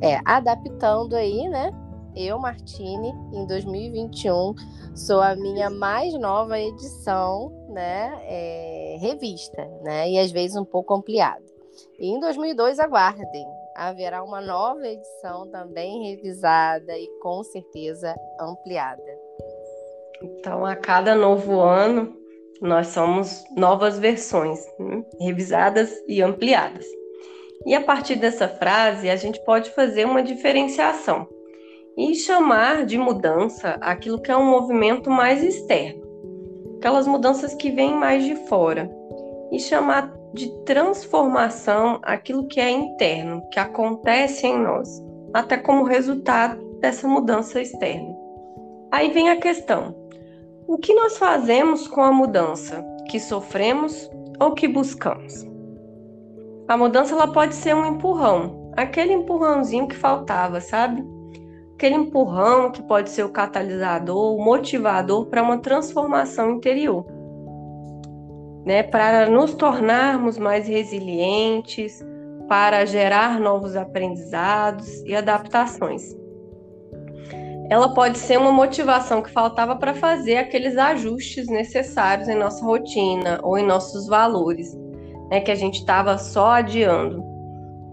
É, 0.00 0.20
adaptando 0.24 1.16
aí, 1.16 1.48
né? 1.48 1.70
Eu, 2.16 2.38
Martine, 2.38 3.12
em 3.32 3.44
2021, 3.44 4.54
sou 4.94 5.20
a 5.20 5.34
minha 5.34 5.68
mais 5.68 6.14
nova 6.14 6.60
edição, 6.60 7.50
né? 7.68 8.20
É, 8.22 8.96
revista, 9.00 9.68
né? 9.82 10.08
E 10.08 10.18
às 10.20 10.30
vezes 10.30 10.56
um 10.56 10.64
pouco 10.64 10.94
ampliada. 10.94 11.42
E 11.98 12.06
em 12.06 12.20
2002, 12.20 12.78
aguardem, 12.78 13.46
haverá 13.74 14.22
uma 14.22 14.40
nova 14.40 14.86
edição 14.86 15.50
também 15.50 16.10
revisada 16.10 16.96
e 16.96 17.08
com 17.20 17.42
certeza 17.42 18.14
ampliada. 18.40 19.02
Então, 20.22 20.64
a 20.64 20.76
cada 20.76 21.16
novo 21.16 21.58
ano, 21.58 22.16
nós 22.60 22.88
somos 22.88 23.42
novas 23.56 23.98
versões, 23.98 24.60
né? 24.78 25.04
revisadas 25.20 25.92
e 26.06 26.22
ampliadas. 26.22 26.86
E 27.66 27.74
a 27.74 27.82
partir 27.82 28.14
dessa 28.14 28.46
frase, 28.46 29.10
a 29.10 29.16
gente 29.16 29.44
pode 29.44 29.70
fazer 29.70 30.04
uma 30.04 30.22
diferenciação 30.22 31.26
e 31.96 32.14
chamar 32.14 32.84
de 32.84 32.98
mudança 32.98 33.78
aquilo 33.80 34.20
que 34.20 34.30
é 34.30 34.36
um 34.36 34.50
movimento 34.50 35.10
mais 35.10 35.42
externo, 35.42 36.02
aquelas 36.78 37.06
mudanças 37.06 37.54
que 37.54 37.70
vêm 37.70 37.94
mais 37.94 38.24
de 38.24 38.34
fora, 38.46 38.90
e 39.52 39.60
chamar 39.60 40.12
de 40.32 40.50
transformação 40.64 42.00
aquilo 42.02 42.46
que 42.48 42.60
é 42.60 42.70
interno, 42.70 43.46
que 43.50 43.60
acontece 43.60 44.46
em 44.46 44.58
nós, 44.58 44.88
até 45.32 45.56
como 45.56 45.84
resultado 45.84 46.60
dessa 46.80 47.06
mudança 47.06 47.60
externa. 47.60 48.14
Aí 48.90 49.10
vem 49.12 49.30
a 49.30 49.36
questão: 49.36 49.94
o 50.66 50.76
que 50.76 50.92
nós 50.94 51.16
fazemos 51.16 51.86
com 51.86 52.02
a 52.02 52.12
mudança? 52.12 52.84
Que 53.08 53.20
sofremos 53.20 54.10
ou 54.40 54.52
que 54.52 54.66
buscamos? 54.66 55.46
A 56.66 56.76
mudança 56.76 57.14
ela 57.14 57.30
pode 57.30 57.54
ser 57.54 57.74
um 57.74 57.86
empurrão, 57.86 58.72
aquele 58.76 59.12
empurrãozinho 59.12 59.86
que 59.86 59.94
faltava, 59.94 60.60
sabe? 60.60 61.04
Aquele 61.74 61.96
empurrão 61.96 62.70
que 62.70 62.82
pode 62.82 63.10
ser 63.10 63.24
o 63.24 63.30
catalisador, 63.30 64.36
o 64.36 64.42
motivador 64.42 65.26
para 65.26 65.42
uma 65.42 65.58
transformação 65.58 66.52
interior 66.52 67.04
né, 68.64 68.82
para 68.82 69.28
nos 69.28 69.54
tornarmos 69.54 70.38
mais 70.38 70.66
resilientes, 70.66 72.04
para 72.48 72.84
gerar 72.84 73.38
novos 73.38 73.76
aprendizados 73.76 74.88
e 75.04 75.14
adaptações. 75.14 76.02
Ela 77.70 77.94
pode 77.94 78.18
ser 78.18 78.38
uma 78.38 78.52
motivação 78.52 79.22
que 79.22 79.30
faltava 79.30 79.76
para 79.76 79.94
fazer 79.94 80.36
aqueles 80.36 80.76
ajustes 80.76 81.46
necessários 81.46 82.28
em 82.28 82.34
nossa 82.34 82.64
rotina 82.64 83.40
ou 83.42 83.56
em 83.56 83.66
nossos 83.66 84.06
valores, 84.06 84.74
né, 85.30 85.40
que 85.40 85.50
a 85.50 85.54
gente 85.54 85.80
estava 85.80 86.18
só 86.18 86.52
adiando. 86.52 87.22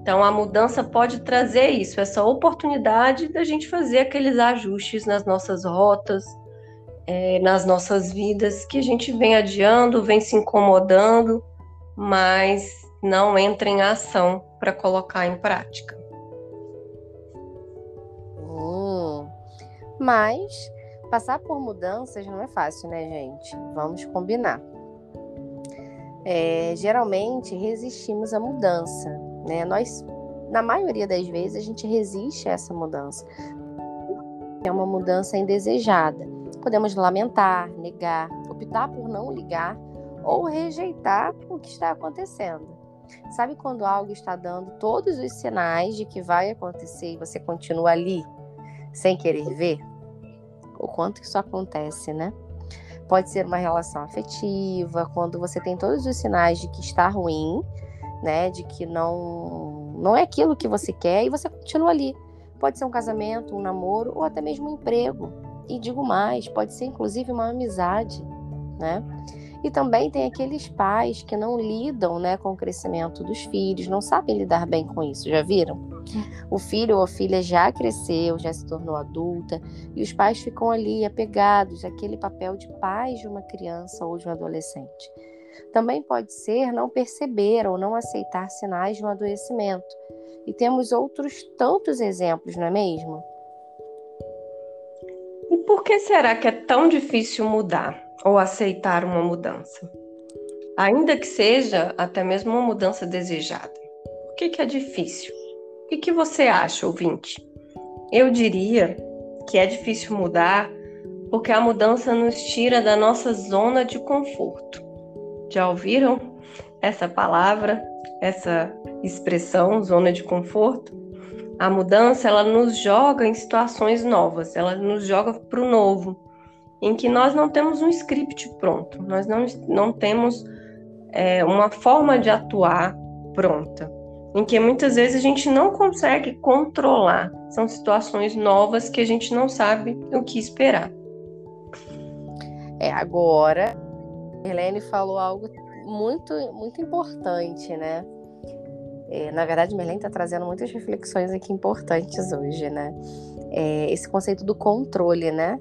Então, 0.01 0.23
a 0.23 0.31
mudança 0.31 0.83
pode 0.83 1.19
trazer 1.21 1.69
isso, 1.69 2.01
essa 2.01 2.23
oportunidade 2.23 3.27
da 3.27 3.43
gente 3.43 3.69
fazer 3.69 3.99
aqueles 3.99 4.39
ajustes 4.39 5.05
nas 5.05 5.25
nossas 5.25 5.63
rotas, 5.63 6.25
é, 7.05 7.39
nas 7.39 7.65
nossas 7.65 8.11
vidas 8.11 8.65
que 8.65 8.79
a 8.79 8.81
gente 8.81 9.11
vem 9.11 9.35
adiando, 9.35 10.01
vem 10.01 10.19
se 10.19 10.35
incomodando, 10.35 11.43
mas 11.95 12.81
não 13.03 13.37
entra 13.37 13.69
em 13.69 13.81
ação 13.81 14.43
para 14.59 14.73
colocar 14.73 15.27
em 15.27 15.37
prática. 15.37 15.95
Hum, 18.39 19.27
mas 19.99 20.51
passar 21.11 21.37
por 21.39 21.59
mudanças 21.59 22.25
não 22.25 22.41
é 22.41 22.47
fácil, 22.47 22.89
né, 22.89 23.03
gente? 23.07 23.55
Vamos 23.75 24.03
combinar. 24.05 24.59
É, 26.25 26.73
geralmente 26.75 27.55
resistimos 27.55 28.33
à 28.33 28.39
mudança, 28.39 29.09
né? 29.47 29.65
Nós, 29.65 30.05
na 30.49 30.61
maioria 30.61 31.07
das 31.07 31.27
vezes, 31.27 31.57
a 31.57 31.65
gente 31.65 31.87
resiste 31.87 32.47
a 32.49 32.53
essa 32.53 32.73
mudança. 32.73 33.25
É 34.63 34.71
uma 34.71 34.85
mudança 34.85 35.37
indesejada. 35.37 36.27
Podemos 36.61 36.93
lamentar, 36.95 37.69
negar, 37.71 38.29
optar 38.49 38.87
por 38.87 39.07
não 39.07 39.31
ligar 39.31 39.77
ou 40.23 40.43
rejeitar 40.43 41.33
o 41.49 41.57
que 41.57 41.69
está 41.69 41.91
acontecendo. 41.91 42.67
Sabe 43.31 43.55
quando 43.55 43.85
algo 43.85 44.11
está 44.11 44.35
dando 44.35 44.71
todos 44.79 45.17
os 45.17 45.31
sinais 45.33 45.95
de 45.95 46.05
que 46.05 46.21
vai 46.21 46.51
acontecer 46.51 47.13
e 47.13 47.17
você 47.17 47.39
continua 47.39 47.91
ali, 47.91 48.23
sem 48.93 49.17
querer 49.17 49.45
ver? 49.55 49.79
O 50.79 50.87
quanto 50.87 51.21
isso 51.21 51.37
acontece, 51.37 52.13
né? 52.13 52.31
Pode 53.07 53.29
ser 53.29 53.45
uma 53.45 53.57
relação 53.57 54.03
afetiva, 54.03 55.09
quando 55.13 55.39
você 55.39 55.59
tem 55.59 55.75
todos 55.75 56.05
os 56.05 56.15
sinais 56.15 56.59
de 56.59 56.69
que 56.69 56.79
está 56.79 57.09
ruim, 57.09 57.61
né? 58.21 58.49
De 58.49 58.63
que 58.63 58.85
não, 58.85 59.93
não 59.97 60.15
é 60.15 60.23
aquilo 60.23 60.55
que 60.55 60.67
você 60.67 60.91
quer 60.93 61.25
e 61.25 61.29
você 61.29 61.49
continua 61.49 61.89
ali. 61.89 62.15
Pode 62.59 62.77
ser 62.77 62.85
um 62.85 62.91
casamento, 62.91 63.55
um 63.55 63.61
namoro 63.61 64.11
ou 64.15 64.23
até 64.23 64.41
mesmo 64.41 64.69
um 64.69 64.73
emprego. 64.75 65.31
E 65.67 65.79
digo 65.79 66.05
mais, 66.05 66.47
pode 66.47 66.73
ser 66.73 66.85
inclusive 66.85 67.31
uma 67.31 67.49
amizade, 67.49 68.23
né? 68.79 69.03
E 69.63 69.69
também 69.69 70.09
tem 70.09 70.25
aqueles 70.25 70.67
pais 70.67 71.21
que 71.21 71.37
não 71.37 71.59
lidam 71.59 72.17
né, 72.19 72.35
com 72.35 72.51
o 72.51 72.57
crescimento 72.57 73.23
dos 73.23 73.43
filhos, 73.45 73.87
não 73.87 74.01
sabem 74.01 74.37
lidar 74.37 74.65
bem 74.65 74.87
com 74.87 75.03
isso, 75.03 75.29
já 75.29 75.43
viram? 75.43 75.79
O 76.49 76.57
filho 76.57 76.97
ou 76.97 77.03
a 77.03 77.07
filha 77.07 77.43
já 77.43 77.71
cresceu, 77.71 78.39
já 78.39 78.51
se 78.51 78.65
tornou 78.65 78.95
adulta, 78.95 79.61
e 79.95 80.01
os 80.01 80.11
pais 80.11 80.39
ficam 80.39 80.71
ali 80.71 81.05
apegados 81.05 81.85
àquele 81.85 82.17
papel 82.17 82.57
de 82.57 82.67
pais 82.79 83.19
de 83.19 83.27
uma 83.27 83.41
criança 83.43 84.03
ou 84.05 84.17
de 84.17 84.27
um 84.27 84.31
adolescente. 84.31 85.11
Também 85.71 86.01
pode 86.01 86.33
ser 86.33 86.71
não 86.71 86.89
perceber 86.89 87.67
ou 87.67 87.77
não 87.77 87.95
aceitar 87.95 88.49
sinais 88.49 88.97
de 88.97 89.03
um 89.03 89.07
adoecimento. 89.07 89.95
E 90.45 90.53
temos 90.53 90.91
outros 90.91 91.43
tantos 91.57 92.01
exemplos, 92.01 92.55
não 92.55 92.67
é 92.67 92.71
mesmo? 92.71 93.23
Por 95.71 95.83
que 95.83 95.99
será 95.99 96.35
que 96.35 96.49
é 96.49 96.51
tão 96.51 96.89
difícil 96.89 97.45
mudar 97.45 97.97
ou 98.25 98.37
aceitar 98.37 99.05
uma 99.05 99.23
mudança? 99.23 99.89
Ainda 100.77 101.15
que 101.15 101.25
seja 101.25 101.95
até 101.97 102.25
mesmo 102.25 102.51
uma 102.51 102.61
mudança 102.61 103.05
desejada. 103.05 103.71
Por 104.27 104.35
que, 104.35 104.49
que 104.49 104.61
é 104.61 104.65
difícil? 104.65 105.33
O 105.85 105.87
que, 105.87 105.97
que 105.97 106.11
você 106.11 106.43
acha, 106.43 106.85
ouvinte? 106.85 107.41
Eu 108.11 108.29
diria 108.31 108.97
que 109.49 109.57
é 109.57 109.65
difícil 109.65 110.13
mudar 110.15 110.69
porque 111.29 111.53
a 111.53 111.61
mudança 111.61 112.13
nos 112.13 112.35
tira 112.35 112.81
da 112.81 112.97
nossa 112.97 113.31
zona 113.33 113.85
de 113.85 113.97
conforto. 113.99 114.83
Já 115.51 115.69
ouviram 115.69 116.19
essa 116.81 117.07
palavra, 117.07 117.83
essa 118.21 118.73
expressão, 119.03 119.83
zona 119.83 120.11
de 120.11 120.23
conforto? 120.23 121.01
a 121.61 121.69
mudança 121.69 122.27
ela 122.27 122.43
nos 122.43 122.75
joga 122.75 123.23
em 123.23 123.35
situações 123.35 124.03
novas, 124.03 124.55
ela 124.55 124.75
nos 124.75 125.05
joga 125.05 125.31
para 125.31 125.61
o 125.61 125.69
novo, 125.69 126.17
em 126.81 126.95
que 126.95 127.07
nós 127.07 127.35
não 127.35 127.49
temos 127.49 127.83
um 127.83 127.89
script 127.89 128.51
pronto, 128.59 128.99
nós 129.03 129.27
não, 129.27 129.45
não 129.67 129.93
temos 129.93 130.43
é, 131.11 131.45
uma 131.45 131.69
forma 131.69 132.17
de 132.17 132.31
atuar 132.31 132.97
pronta, 133.35 133.91
em 134.35 134.43
que 134.43 134.59
muitas 134.59 134.95
vezes 134.95 135.17
a 135.17 135.19
gente 135.19 135.47
não 135.51 135.69
consegue 135.69 136.33
controlar. 136.33 137.31
São 137.51 137.67
situações 137.67 138.35
novas 138.35 138.89
que 138.89 138.99
a 138.99 139.05
gente 139.05 139.31
não 139.31 139.47
sabe 139.47 139.95
o 140.11 140.23
que 140.23 140.39
esperar. 140.39 140.91
É, 142.79 142.91
agora, 142.91 143.77
Helene 144.43 144.81
falou 144.81 145.17
algo 145.17 145.49
muito, 145.85 146.33
muito 146.53 146.81
importante, 146.81 147.75
né? 147.75 148.05
É, 149.09 149.31
na 149.31 149.45
verdade, 149.45 149.75
Merlin 149.75 149.97
está 149.97 150.09
trazendo 150.09 150.45
muitas 150.45 150.71
reflexões 150.71 151.31
aqui 151.31 151.51
importantes 151.51 152.31
hoje, 152.31 152.69
né? 152.69 152.93
É, 153.51 153.91
esse 153.91 154.07
conceito 154.07 154.45
do 154.45 154.55
controle, 154.55 155.31
né? 155.31 155.59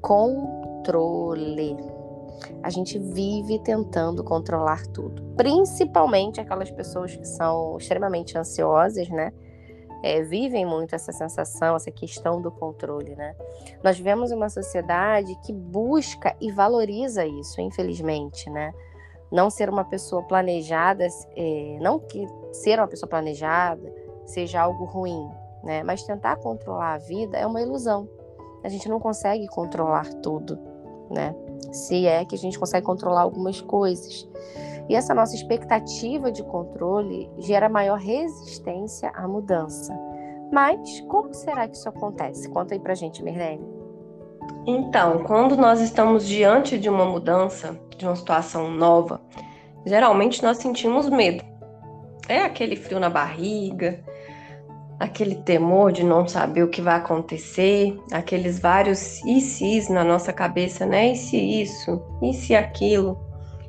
Controle. 0.00 1.76
A 2.62 2.70
gente 2.70 2.98
vive 2.98 3.58
tentando 3.58 4.24
controlar 4.24 4.86
tudo, 4.86 5.22
principalmente 5.36 6.40
aquelas 6.40 6.70
pessoas 6.70 7.14
que 7.14 7.26
são 7.26 7.76
extremamente 7.76 8.38
ansiosas, 8.38 9.08
né? 9.10 9.32
É, 10.02 10.22
vivem 10.22 10.64
muito 10.64 10.94
essa 10.94 11.12
sensação, 11.12 11.74
essa 11.74 11.90
questão 11.90 12.40
do 12.40 12.50
controle, 12.50 13.16
né? 13.16 13.34
Nós 13.82 13.96
vivemos 13.96 14.30
uma 14.30 14.48
sociedade 14.48 15.34
que 15.44 15.52
busca 15.52 16.36
e 16.40 16.52
valoriza 16.52 17.26
isso, 17.26 17.60
infelizmente, 17.60 18.48
né? 18.48 18.72
Não 19.30 19.50
ser 19.50 19.68
uma 19.68 19.84
pessoa 19.84 20.22
planejada, 20.22 21.06
é, 21.36 21.78
não 21.80 21.98
que 21.98 22.26
ser 22.52 22.78
uma 22.78 22.86
pessoa 22.86 23.08
planejada 23.08 23.92
seja 24.24 24.60
algo 24.60 24.84
ruim, 24.84 25.28
né? 25.64 25.82
Mas 25.82 26.04
tentar 26.04 26.36
controlar 26.36 26.94
a 26.94 26.98
vida 26.98 27.36
é 27.36 27.46
uma 27.46 27.60
ilusão. 27.60 28.08
A 28.62 28.68
gente 28.68 28.88
não 28.88 29.00
consegue 29.00 29.46
controlar 29.48 30.12
tudo, 30.22 30.58
né? 31.10 31.34
Se 31.72 32.06
é 32.06 32.24
que 32.24 32.34
a 32.34 32.38
gente 32.38 32.58
consegue 32.58 32.86
controlar 32.86 33.22
algumas 33.22 33.60
coisas. 33.60 34.28
E 34.88 34.94
essa 34.94 35.14
nossa 35.14 35.34
expectativa 35.34 36.32
de 36.32 36.42
controle 36.42 37.30
gera 37.38 37.68
maior 37.68 37.98
resistência 37.98 39.10
à 39.14 39.28
mudança. 39.28 39.94
Mas 40.50 41.00
como 41.02 41.34
será 41.34 41.68
que 41.68 41.76
isso 41.76 41.88
acontece? 41.88 42.48
Conta 42.48 42.74
aí 42.74 42.80
pra 42.80 42.94
gente, 42.94 43.22
Mirlene. 43.22 43.66
Então, 44.66 45.24
quando 45.24 45.56
nós 45.56 45.80
estamos 45.80 46.26
diante 46.26 46.78
de 46.78 46.88
uma 46.88 47.04
mudança, 47.04 47.78
de 47.96 48.06
uma 48.06 48.16
situação 48.16 48.70
nova, 48.70 49.20
geralmente 49.84 50.42
nós 50.42 50.58
sentimos 50.58 51.08
medo. 51.10 51.44
É 52.28 52.42
aquele 52.42 52.76
frio 52.76 52.98
na 52.98 53.10
barriga, 53.10 54.02
aquele 54.98 55.36
temor 55.36 55.92
de 55.92 56.02
não 56.02 56.26
saber 56.26 56.62
o 56.62 56.68
que 56.68 56.82
vai 56.82 56.96
acontecer, 56.96 57.98
aqueles 58.12 58.58
vários 58.58 59.22
e 59.24 59.40
se 59.40 59.90
na 59.92 60.04
nossa 60.04 60.32
cabeça, 60.32 60.84
né? 60.84 61.12
E 61.12 61.16
se 61.16 61.36
isso, 61.36 62.02
e 62.22 62.32
se 62.32 62.54
aquilo. 62.54 63.27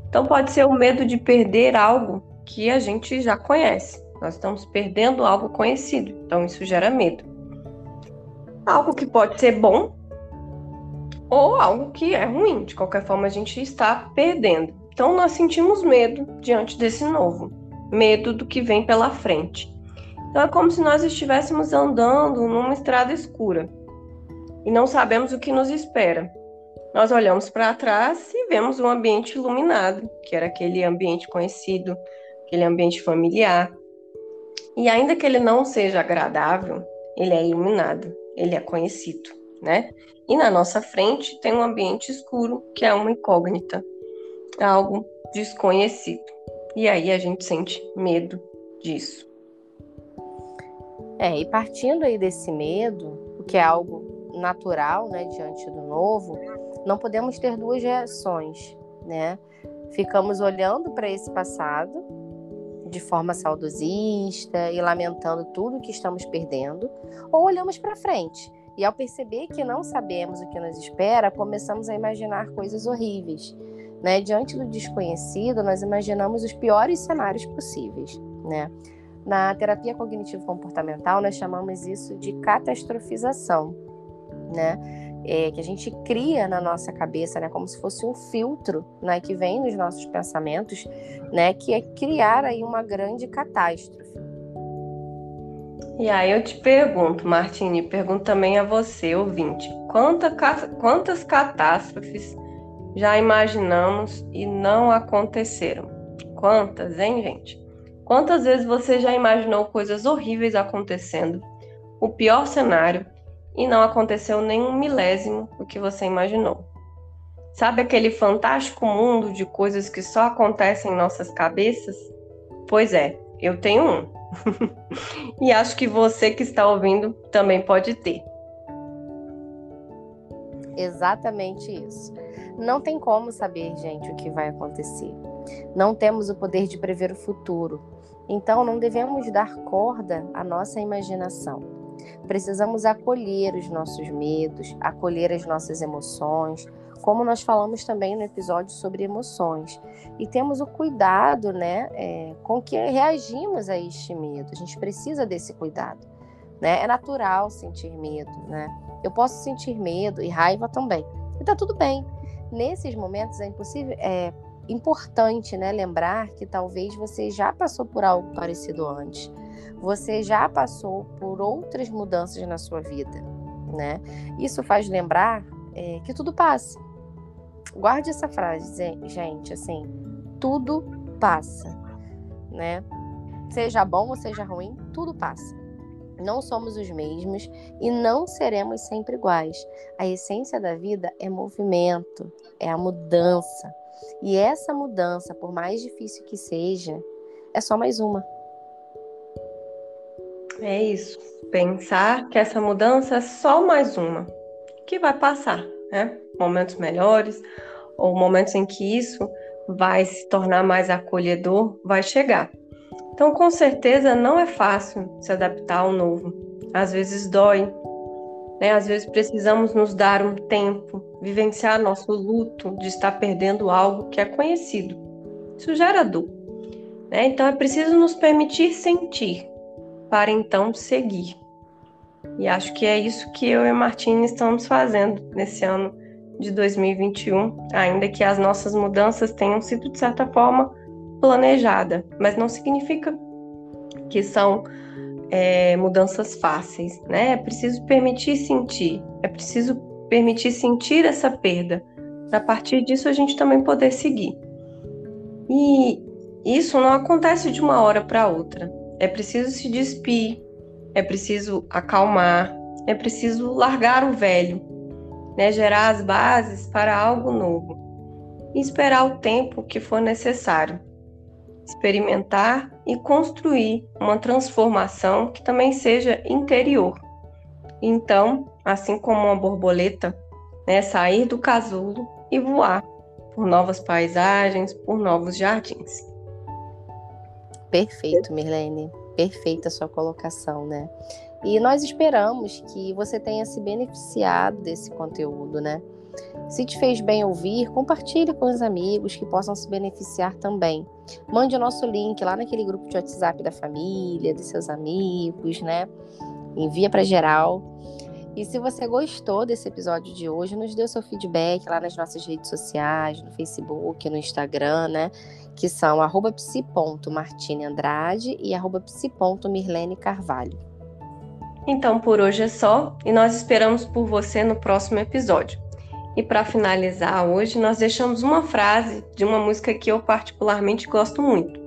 Então 0.10 0.26
pode 0.26 0.52
ser 0.52 0.66
o 0.66 0.74
medo 0.74 1.06
de 1.06 1.18
perder 1.18 1.76
algo 1.76 2.24
que 2.46 2.70
a 2.70 2.80
gente 2.80 3.22
já 3.22 3.38
conhece. 3.38 4.04
Nós 4.20 4.34
estamos 4.34 4.66
perdendo 4.66 5.24
algo 5.24 5.50
conhecido, 5.50 6.12
então 6.26 6.44
isso 6.44 6.66
gera 6.66 6.90
medo. 6.90 7.24
Algo 8.66 8.94
que 8.94 9.06
pode 9.06 9.40
ser 9.40 9.54
bom 9.60 9.96
ou 11.30 11.56
algo 11.56 11.92
que 11.92 12.16
é 12.16 12.26
ruim, 12.26 12.66
de 12.66 12.76
qualquer 12.76 13.06
forma 13.06 13.28
a 13.28 13.30
gente 13.30 13.62
está 13.62 14.12
perdendo. 14.16 14.74
Então 14.92 15.16
nós 15.16 15.32
sentimos 15.34 15.84
medo 15.84 16.28
diante 16.42 16.78
desse 16.78 17.06
novo, 17.06 17.52
medo 17.92 18.34
do 18.34 18.46
que 18.46 18.62
vem 18.62 18.86
pela 18.86 19.12
frente. 19.12 19.74
Então 20.30 20.42
é 20.42 20.48
como 20.48 20.72
se 20.72 20.82
nós 20.82 21.04
estivéssemos 21.04 21.72
andando 21.72 22.48
numa 22.48 22.74
estrada 22.74 23.14
escura 23.14 23.70
e 24.66 24.72
não 24.72 24.86
sabemos 24.86 25.32
o 25.32 25.40
que 25.40 25.52
nos 25.52 25.70
espera. 25.70 26.32
Nós 26.94 27.12
olhamos 27.12 27.50
para 27.50 27.74
trás 27.74 28.32
e 28.34 28.48
vemos 28.48 28.80
um 28.80 28.88
ambiente 28.88 29.38
iluminado, 29.38 30.10
que 30.24 30.36
era 30.36 30.48
aquele 30.48 30.84
ambiente 30.84 31.28
conhecido, 31.28 31.96
aquele 32.46 32.64
ambiente 32.64 33.02
familiar. 33.02 33.72
E 34.76 34.90
ainda 34.90 35.16
que 35.16 35.26
ele 35.26 35.40
não 35.40 35.64
seja 35.64 36.00
agradável, 36.00 36.84
ele 37.16 37.34
é 37.34 37.46
iluminado, 37.46 38.16
ele 38.36 38.56
é 38.56 38.60
conhecido, 38.60 39.30
né? 39.62 39.92
E 40.28 40.36
na 40.38 40.50
nossa 40.50 40.82
frente 40.82 41.40
tem 41.42 41.54
um 41.54 41.62
ambiente 41.62 42.12
escuro, 42.12 42.64
que 42.76 42.86
é 42.86 42.94
uma 42.94 43.12
incógnita, 43.12 43.84
algo 44.60 45.06
desconhecido. 45.34 46.24
E 46.76 46.88
aí 46.88 47.12
a 47.12 47.18
gente 47.18 47.44
sente 47.44 47.82
medo 47.96 48.42
disso. 48.82 49.28
É, 51.20 51.38
e 51.38 51.46
partindo 51.46 52.04
aí 52.04 52.18
desse 52.18 52.52
medo, 52.52 53.38
o 53.40 53.44
que 53.44 53.58
é 53.58 53.62
algo 53.62 54.32
natural, 54.36 55.10
né, 55.10 55.26
diante 55.26 55.66
do 55.70 55.82
novo, 55.82 56.40
não 56.86 56.98
podemos 56.98 57.40
ter 57.40 57.58
duas 57.58 57.82
reações, 57.84 58.78
né? 59.06 59.38
Ficamos 59.92 60.40
olhando 60.40 60.92
para 60.92 61.10
esse 61.10 61.30
passado 61.32 62.04
de 62.90 63.00
forma 63.00 63.34
saudosista 63.34 64.72
e 64.72 64.82
lamentando 64.82 65.46
tudo 65.46 65.80
que 65.80 65.92
estamos 65.92 66.26
perdendo, 66.26 66.90
ou 67.32 67.46
olhamos 67.46 67.78
para 67.78 67.96
frente 67.96 68.52
e 68.80 68.86
ao 68.86 68.94
perceber 68.94 69.48
que 69.48 69.64
não 69.64 69.84
sabemos 69.84 70.40
o 70.40 70.50
que 70.50 70.60
nos 70.60 70.78
espera, 70.78 71.30
começamos 71.30 71.90
a 71.90 71.94
imaginar 71.94 72.48
coisas 72.52 72.88
horríveis. 72.88 73.54
Né? 74.02 74.22
Diante 74.22 74.58
do 74.58 74.66
desconhecido, 74.66 75.62
nós 75.62 75.82
imaginamos 75.82 76.46
os 76.46 76.54
piores 76.54 77.00
cenários 77.00 77.46
possíveis. 77.46 78.18
Né? 78.46 78.72
Na 79.26 79.54
terapia 79.54 79.94
cognitivo-comportamental, 79.94 81.22
nós 81.22 81.36
chamamos 81.36 81.86
isso 81.86 82.16
de 82.16 82.32
catastrofização, 82.40 83.76
né? 84.56 85.09
É, 85.26 85.52
que 85.52 85.60
a 85.60 85.64
gente 85.64 85.92
cria 86.06 86.48
na 86.48 86.62
nossa 86.62 86.92
cabeça, 86.94 87.40
né, 87.40 87.50
como 87.50 87.68
se 87.68 87.80
fosse 87.82 88.06
um 88.06 88.14
filtro, 88.14 88.86
né, 89.02 89.20
que 89.20 89.36
vem 89.36 89.60
nos 89.60 89.76
nossos 89.76 90.06
pensamentos, 90.06 90.88
né, 91.32 91.54
que 91.54 91.74
é 91.74 91.82
criar 91.82 92.46
aí 92.46 92.64
uma 92.64 92.82
grande 92.82 93.28
catástrofe. 93.28 94.18
E 96.00 96.10
aí 96.10 96.32
eu 96.32 96.42
te 96.42 96.58
pergunto, 96.60 97.28
Martini, 97.28 97.82
pergunto 97.82 98.24
também 98.24 98.58
a 98.58 98.64
você, 98.64 99.14
ouvinte, 99.16 99.70
quanta, 99.90 100.32
quantas 100.80 101.26
catástrofes 101.26 102.38
já 102.96 103.18
imaginamos 103.18 104.26
e 104.32 104.46
não 104.46 104.90
aconteceram? 104.90 105.90
Quantas, 106.36 106.98
hein, 106.98 107.22
gente? 107.22 107.60
Quantas 108.06 108.46
vezes 108.46 108.66
você 108.66 109.00
já 109.00 109.14
imaginou 109.14 109.66
coisas 109.66 110.06
horríveis 110.06 110.56
acontecendo, 110.56 111.42
o 112.00 112.08
pior 112.08 112.48
cenário, 112.48 113.06
e 113.60 113.68
não 113.68 113.82
aconteceu 113.82 114.42
nem 114.42 114.62
um 114.62 114.72
milésimo 114.72 115.50
do 115.58 115.66
que 115.66 115.78
você 115.78 116.06
imaginou? 116.06 116.64
Sabe 117.52 117.82
aquele 117.82 118.10
fantástico 118.10 118.86
mundo 118.86 119.34
de 119.34 119.46
coisas 119.46 119.90
que 119.90 120.02
só 120.02 120.28
acontecem 120.28 120.94
em 120.94 120.96
nossas 120.96 121.30
cabeças? 121.32 121.98
Pois 122.70 122.94
é, 122.94 123.20
eu 123.42 123.60
tenho 123.60 123.84
um. 123.84 124.10
e 125.46 125.52
acho 125.52 125.76
que 125.76 125.88
você 125.88 126.32
que 126.32 126.42
está 126.42 126.66
ouvindo 126.70 127.12
também 127.32 127.62
pode 127.62 127.96
ter. 127.96 128.24
Exatamente 130.78 131.70
isso. 131.70 132.14
Não 132.58 132.80
tem 132.80 132.98
como 132.98 133.30
saber, 133.30 133.76
gente, 133.76 134.10
o 134.10 134.16
que 134.16 134.30
vai 134.30 134.48
acontecer. 134.48 135.14
Não 135.76 135.94
temos 135.94 136.30
o 136.30 136.36
poder 136.36 136.66
de 136.66 136.78
prever 136.78 137.12
o 137.12 137.16
futuro. 137.16 137.82
Então, 138.30 138.64
não 138.64 138.80
devemos 138.80 139.30
dar 139.34 139.54
corda 139.66 140.26
à 140.34 140.46
nossa 140.46 140.80
imaginação. 140.80 141.79
Precisamos 142.28 142.86
acolher 142.86 143.56
os 143.56 143.70
nossos 143.70 144.10
medos, 144.10 144.76
acolher 144.80 145.32
as 145.32 145.46
nossas 145.46 145.82
emoções, 145.82 146.68
como 147.02 147.24
nós 147.24 147.42
falamos 147.42 147.84
também 147.84 148.16
no 148.16 148.24
episódio 148.24 148.72
sobre 148.72 149.04
emoções. 149.04 149.82
E 150.18 150.28
temos 150.28 150.60
o 150.62 150.68
cuidado 150.68 151.54
né, 151.54 151.90
é, 151.94 152.36
com 152.44 152.62
que 152.62 152.76
reagimos 152.76 153.70
a 153.70 153.78
este 153.78 154.14
medo. 154.14 154.50
A 154.52 154.56
gente 154.56 154.78
precisa 154.78 155.26
desse 155.26 155.54
cuidado. 155.54 156.06
Né? 156.60 156.84
É 156.84 156.88
natural 156.88 157.50
sentir 157.50 157.92
medo. 157.92 158.32
Né? 158.48 158.68
Eu 159.04 159.12
posso 159.12 159.44
sentir 159.44 159.80
medo 159.80 160.22
e 160.22 160.28
raiva 160.28 160.68
também. 160.68 161.06
E 161.40 161.44
tá 161.44 161.56
tudo 161.56 161.74
bem. 161.74 162.06
Nesses 162.52 162.96
momentos 162.96 163.40
é 163.40 163.48
impossível. 163.48 163.96
É, 164.00 164.34
importante 164.68 165.58
né, 165.58 165.72
lembrar 165.72 166.30
que 166.30 166.46
talvez 166.46 166.96
você 166.96 167.32
já 167.32 167.52
passou 167.52 167.86
por 167.86 168.04
algo 168.04 168.34
parecido 168.36 168.88
antes. 168.88 169.32
Você 169.82 170.24
já 170.24 170.48
passou 170.50 171.06
por 171.20 171.42
outras 171.42 171.90
mudanças 171.90 172.46
na 172.48 172.58
sua 172.58 172.82
vida, 172.82 173.22
né? 173.74 174.00
Isso 174.40 174.64
faz 174.64 174.90
lembrar 174.90 175.44
é, 175.74 176.00
que 176.02 176.14
tudo 176.14 176.34
passa. 176.34 176.80
Guarde 177.76 178.10
essa 178.10 178.28
frase, 178.28 178.98
gente, 179.04 179.54
assim, 179.54 179.84
tudo 180.40 180.84
passa, 181.20 181.70
né? 182.52 182.84
Seja 183.52 183.86
bom 183.86 184.10
ou 184.10 184.16
seja 184.16 184.44
ruim, 184.44 184.76
tudo 184.94 185.14
passa. 185.14 185.58
Não 186.20 186.42
somos 186.42 186.76
os 186.76 186.90
mesmos 186.90 187.50
e 187.80 187.90
não 187.90 188.28
seremos 188.28 188.82
sempre 188.82 189.16
iguais. 189.16 189.58
A 189.98 190.06
essência 190.06 190.60
da 190.60 190.76
vida 190.76 191.12
é 191.20 191.30
movimento, 191.30 192.32
é 192.60 192.70
a 192.70 192.78
mudança. 192.78 193.74
E 194.22 194.36
essa 194.36 194.74
mudança, 194.74 195.34
por 195.34 195.52
mais 195.52 195.82
difícil 195.82 196.26
que 196.26 196.36
seja, 196.36 197.02
é 197.54 197.62
só 197.62 197.78
mais 197.78 198.00
uma. 198.00 198.24
É 200.62 200.84
isso. 200.84 201.18
Pensar 201.52 202.30
que 202.30 202.38
essa 202.38 202.60
mudança 202.62 203.16
é 203.16 203.22
só 203.22 203.66
mais 203.66 203.98
uma, 203.98 204.28
que 204.86 205.00
vai 205.00 205.14
passar, 205.18 205.66
né? 205.92 206.18
Momentos 206.40 206.76
melhores 206.76 207.42
ou 207.98 208.16
momentos 208.16 208.56
em 208.56 208.66
que 208.66 208.98
isso 208.98 209.30
vai 209.68 210.06
se 210.06 210.28
tornar 210.30 210.64
mais 210.64 210.90
acolhedor, 210.90 211.80
vai 211.84 212.02
chegar. 212.04 212.52
Então, 213.14 213.34
com 213.34 213.50
certeza, 213.52 214.16
não 214.16 214.40
é 214.40 214.46
fácil 214.46 215.10
se 215.22 215.32
adaptar 215.32 215.80
ao 215.80 215.92
novo. 215.92 216.34
Às 216.74 216.94
vezes 216.94 217.30
dói, 217.30 217.72
né? 218.60 218.72
Às 218.72 218.88
vezes 218.88 219.08
precisamos 219.10 219.74
nos 219.74 219.94
dar 219.94 220.26
um 220.26 220.36
tempo, 220.36 221.04
vivenciar 221.22 221.82
nosso 221.82 222.12
luto 222.12 222.78
de 222.78 222.88
estar 222.88 223.20
perdendo 223.20 223.70
algo 223.70 224.10
que 224.10 224.22
é 224.22 224.26
conhecido. 224.26 224.98
Isso 225.58 225.76
gera 225.76 226.04
dor. 226.04 226.30
Né? 227.10 227.26
Então 227.26 227.48
é 227.48 227.52
preciso 227.52 227.98
nos 227.98 228.16
permitir 228.16 228.74
sentir 228.74 229.49
para 230.10 230.32
então 230.32 230.74
seguir. 230.74 231.36
E 232.38 232.48
acho 232.48 232.74
que 232.74 232.86
é 232.86 232.98
isso 232.98 233.32
que 233.32 233.48
eu 233.48 233.66
e 233.66 233.70
a 233.70 233.74
Martina 233.74 234.26
estamos 234.26 234.66
fazendo 234.66 235.22
nesse 235.34 235.64
ano 235.64 235.94
de 236.40 236.52
2021, 236.52 237.68
ainda 237.74 238.08
que 238.08 238.24
as 238.24 238.40
nossas 238.40 238.74
mudanças 238.74 239.34
tenham 239.34 239.62
sido 239.62 239.90
de 239.90 240.00
certa 240.00 240.26
forma 240.28 240.74
planejada, 241.20 242.06
mas 242.20 242.38
não 242.38 242.48
significa 242.48 243.18
que 244.10 244.24
são 244.24 244.64
é, 245.30 245.76
mudanças 245.76 246.36
fáceis, 246.36 247.00
né? 247.04 247.34
É 247.34 247.38
preciso 247.38 247.84
permitir 247.86 248.38
sentir, 248.38 249.04
é 249.22 249.28
preciso 249.28 249.76
permitir 250.10 250.52
sentir 250.52 251.06
essa 251.06 251.30
perda, 251.30 251.84
a 252.32 252.40
partir 252.40 252.84
disso 252.84 253.10
a 253.10 253.14
gente 253.14 253.36
também 253.36 253.62
poder 253.62 253.92
seguir. 253.92 254.36
E 255.50 256.02
isso 256.46 256.80
não 256.80 256.94
acontece 256.94 257.52
de 257.52 257.62
uma 257.62 257.82
hora 257.82 258.02
para 258.02 258.28
outra. 258.28 258.72
É 259.00 259.08
preciso 259.08 259.52
se 259.52 259.70
despir, 259.70 260.42
é 260.94 261.02
preciso 261.02 261.66
acalmar, 261.70 262.54
é 262.86 262.94
preciso 262.94 263.54
largar 263.54 264.04
o 264.04 264.14
velho, 264.14 264.62
né? 265.38 265.52
gerar 265.52 265.90
as 265.90 266.02
bases 266.02 266.68
para 266.68 266.98
algo 266.98 267.32
novo 267.32 267.78
e 268.54 268.60
esperar 268.60 269.06
o 269.06 269.20
tempo 269.20 269.64
que 269.64 269.80
for 269.80 270.02
necessário. 270.02 270.80
Experimentar 271.66 272.70
e 272.86 272.98
construir 272.98 273.88
uma 274.02 274.18
transformação 274.18 275.32
que 275.32 275.44
também 275.44 275.72
seja 275.72 276.22
interior. 276.26 277.00
Então, 277.82 278.52
assim 278.66 278.98
como 278.98 279.28
uma 279.28 279.36
borboleta, 279.36 280.18
né, 280.68 280.82
sair 280.82 281.26
do 281.26 281.38
casulo 281.38 282.08
e 282.32 282.40
voar 282.40 282.84
por 283.36 283.46
novas 283.46 283.80
paisagens, 283.80 284.74
por 284.74 284.98
novos 284.98 285.38
jardins. 285.38 286.09
Perfeito, 287.72 288.34
Mirlene. 288.34 288.92
Perfeita 289.16 289.68
a 289.68 289.72
sua 289.72 289.88
colocação, 289.88 290.66
né? 290.66 290.90
E 291.44 291.60
nós 291.60 291.84
esperamos 291.84 292.64
que 292.74 292.94
você 292.94 293.20
tenha 293.20 293.46
se 293.46 293.62
beneficiado 293.62 294.62
desse 294.62 294.92
conteúdo, 294.92 295.62
né? 295.62 295.82
Se 296.50 296.66
te 296.66 296.78
fez 296.80 297.00
bem 297.00 297.24
ouvir, 297.24 297.70
compartilhe 297.70 298.34
com 298.34 298.46
os 298.46 298.62
amigos 298.62 299.16
que 299.16 299.26
possam 299.26 299.56
se 299.56 299.70
beneficiar 299.70 300.34
também. 300.36 300.86
Mande 301.32 301.56
o 301.56 301.60
nosso 301.60 301.86
link 301.86 302.24
lá 302.24 302.36
naquele 302.36 302.66
grupo 302.66 302.88
de 302.90 302.98
WhatsApp 302.98 303.42
da 303.44 303.52
família, 303.52 304.34
dos 304.34 304.46
seus 304.46 304.70
amigos, 304.70 305.62
né? 305.62 305.88
Envia 306.58 306.90
para 306.90 307.04
geral. 307.04 307.62
E 308.36 308.46
se 308.46 308.58
você 308.58 308.88
gostou 308.88 309.46
desse 309.46 309.68
episódio 309.68 310.14
de 310.14 310.30
hoje, 310.30 310.56
nos 310.56 310.74
dê 310.74 310.84
o 310.84 310.88
seu 310.88 311.02
feedback 311.02 311.68
lá 311.68 311.80
nas 311.80 311.96
nossas 311.96 312.26
redes 312.26 312.50
sociais, 312.50 313.22
no 313.22 313.32
Facebook, 313.32 314.10
no 314.10 314.18
Instagram, 314.18 314.88
né? 314.88 315.12
Que 315.56 315.70
são 315.70 316.02
arroba 316.02 316.32
psi.martineandrade 316.32 318.38
e 318.40 318.54
arroba 318.54 318.80
psi.mirlene 318.80 319.96
Carvalho. 319.96 320.58
Então, 321.68 322.00
por 322.00 322.20
hoje 322.20 322.44
é 322.44 322.48
só 322.48 322.98
e 323.06 323.12
nós 323.12 323.36
esperamos 323.36 323.86
por 323.86 324.06
você 324.06 324.44
no 324.44 324.56
próximo 324.56 325.00
episódio. 325.00 325.60
E 326.18 326.24
para 326.24 326.44
finalizar 326.44 327.28
hoje, 327.28 327.60
nós 327.60 327.78
deixamos 327.78 328.24
uma 328.24 328.42
frase 328.42 329.06
de 329.16 329.24
uma 329.24 329.40
música 329.40 329.74
que 329.74 329.92
eu 329.92 330.00
particularmente 330.00 330.88
gosto 330.88 331.22
muito. 331.22 331.60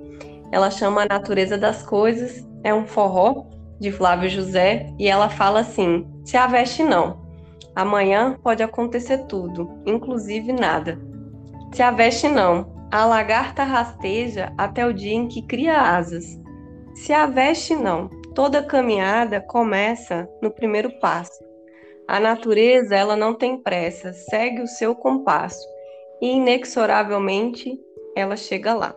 Ela 0.51 0.69
chama 0.69 1.03
A 1.03 1.07
Natureza 1.07 1.57
das 1.57 1.81
Coisas, 1.81 2.45
é 2.63 2.73
um 2.73 2.85
forró 2.85 3.45
de 3.79 3.91
Flávio 3.91 4.29
José, 4.29 4.93
e 4.99 5.07
ela 5.07 5.29
fala 5.29 5.61
assim: 5.61 6.05
se 6.23 6.37
a 6.37 6.47
veste 6.47 6.83
não. 6.83 7.23
Amanhã 7.75 8.37
pode 8.43 8.61
acontecer 8.61 9.25
tudo, 9.25 9.81
inclusive 9.85 10.53
nada. 10.53 10.99
Se 11.73 11.81
a 11.81 11.89
veste 11.89 12.27
não. 12.27 12.72
A 12.93 13.05
lagarta 13.05 13.63
rasteja 13.63 14.53
até 14.55 14.85
o 14.85 14.93
dia 14.93 15.15
em 15.15 15.27
que 15.27 15.41
cria 15.41 15.81
asas. 15.81 16.39
Se 16.93 17.11
a 17.11 17.25
veste 17.25 17.75
não. 17.75 18.07
Toda 18.35 18.61
caminhada 18.61 19.41
começa 19.41 20.29
no 20.43 20.51
primeiro 20.51 20.91
passo. 20.99 21.43
A 22.07 22.19
natureza, 22.19 22.95
ela 22.95 23.15
não 23.15 23.33
tem 23.33 23.57
pressa, 23.57 24.13
segue 24.13 24.61
o 24.61 24.67
seu 24.67 24.93
compasso 24.93 25.67
e 26.21 26.33
inexoravelmente 26.33 27.81
ela 28.15 28.37
chega 28.37 28.75
lá. 28.75 28.95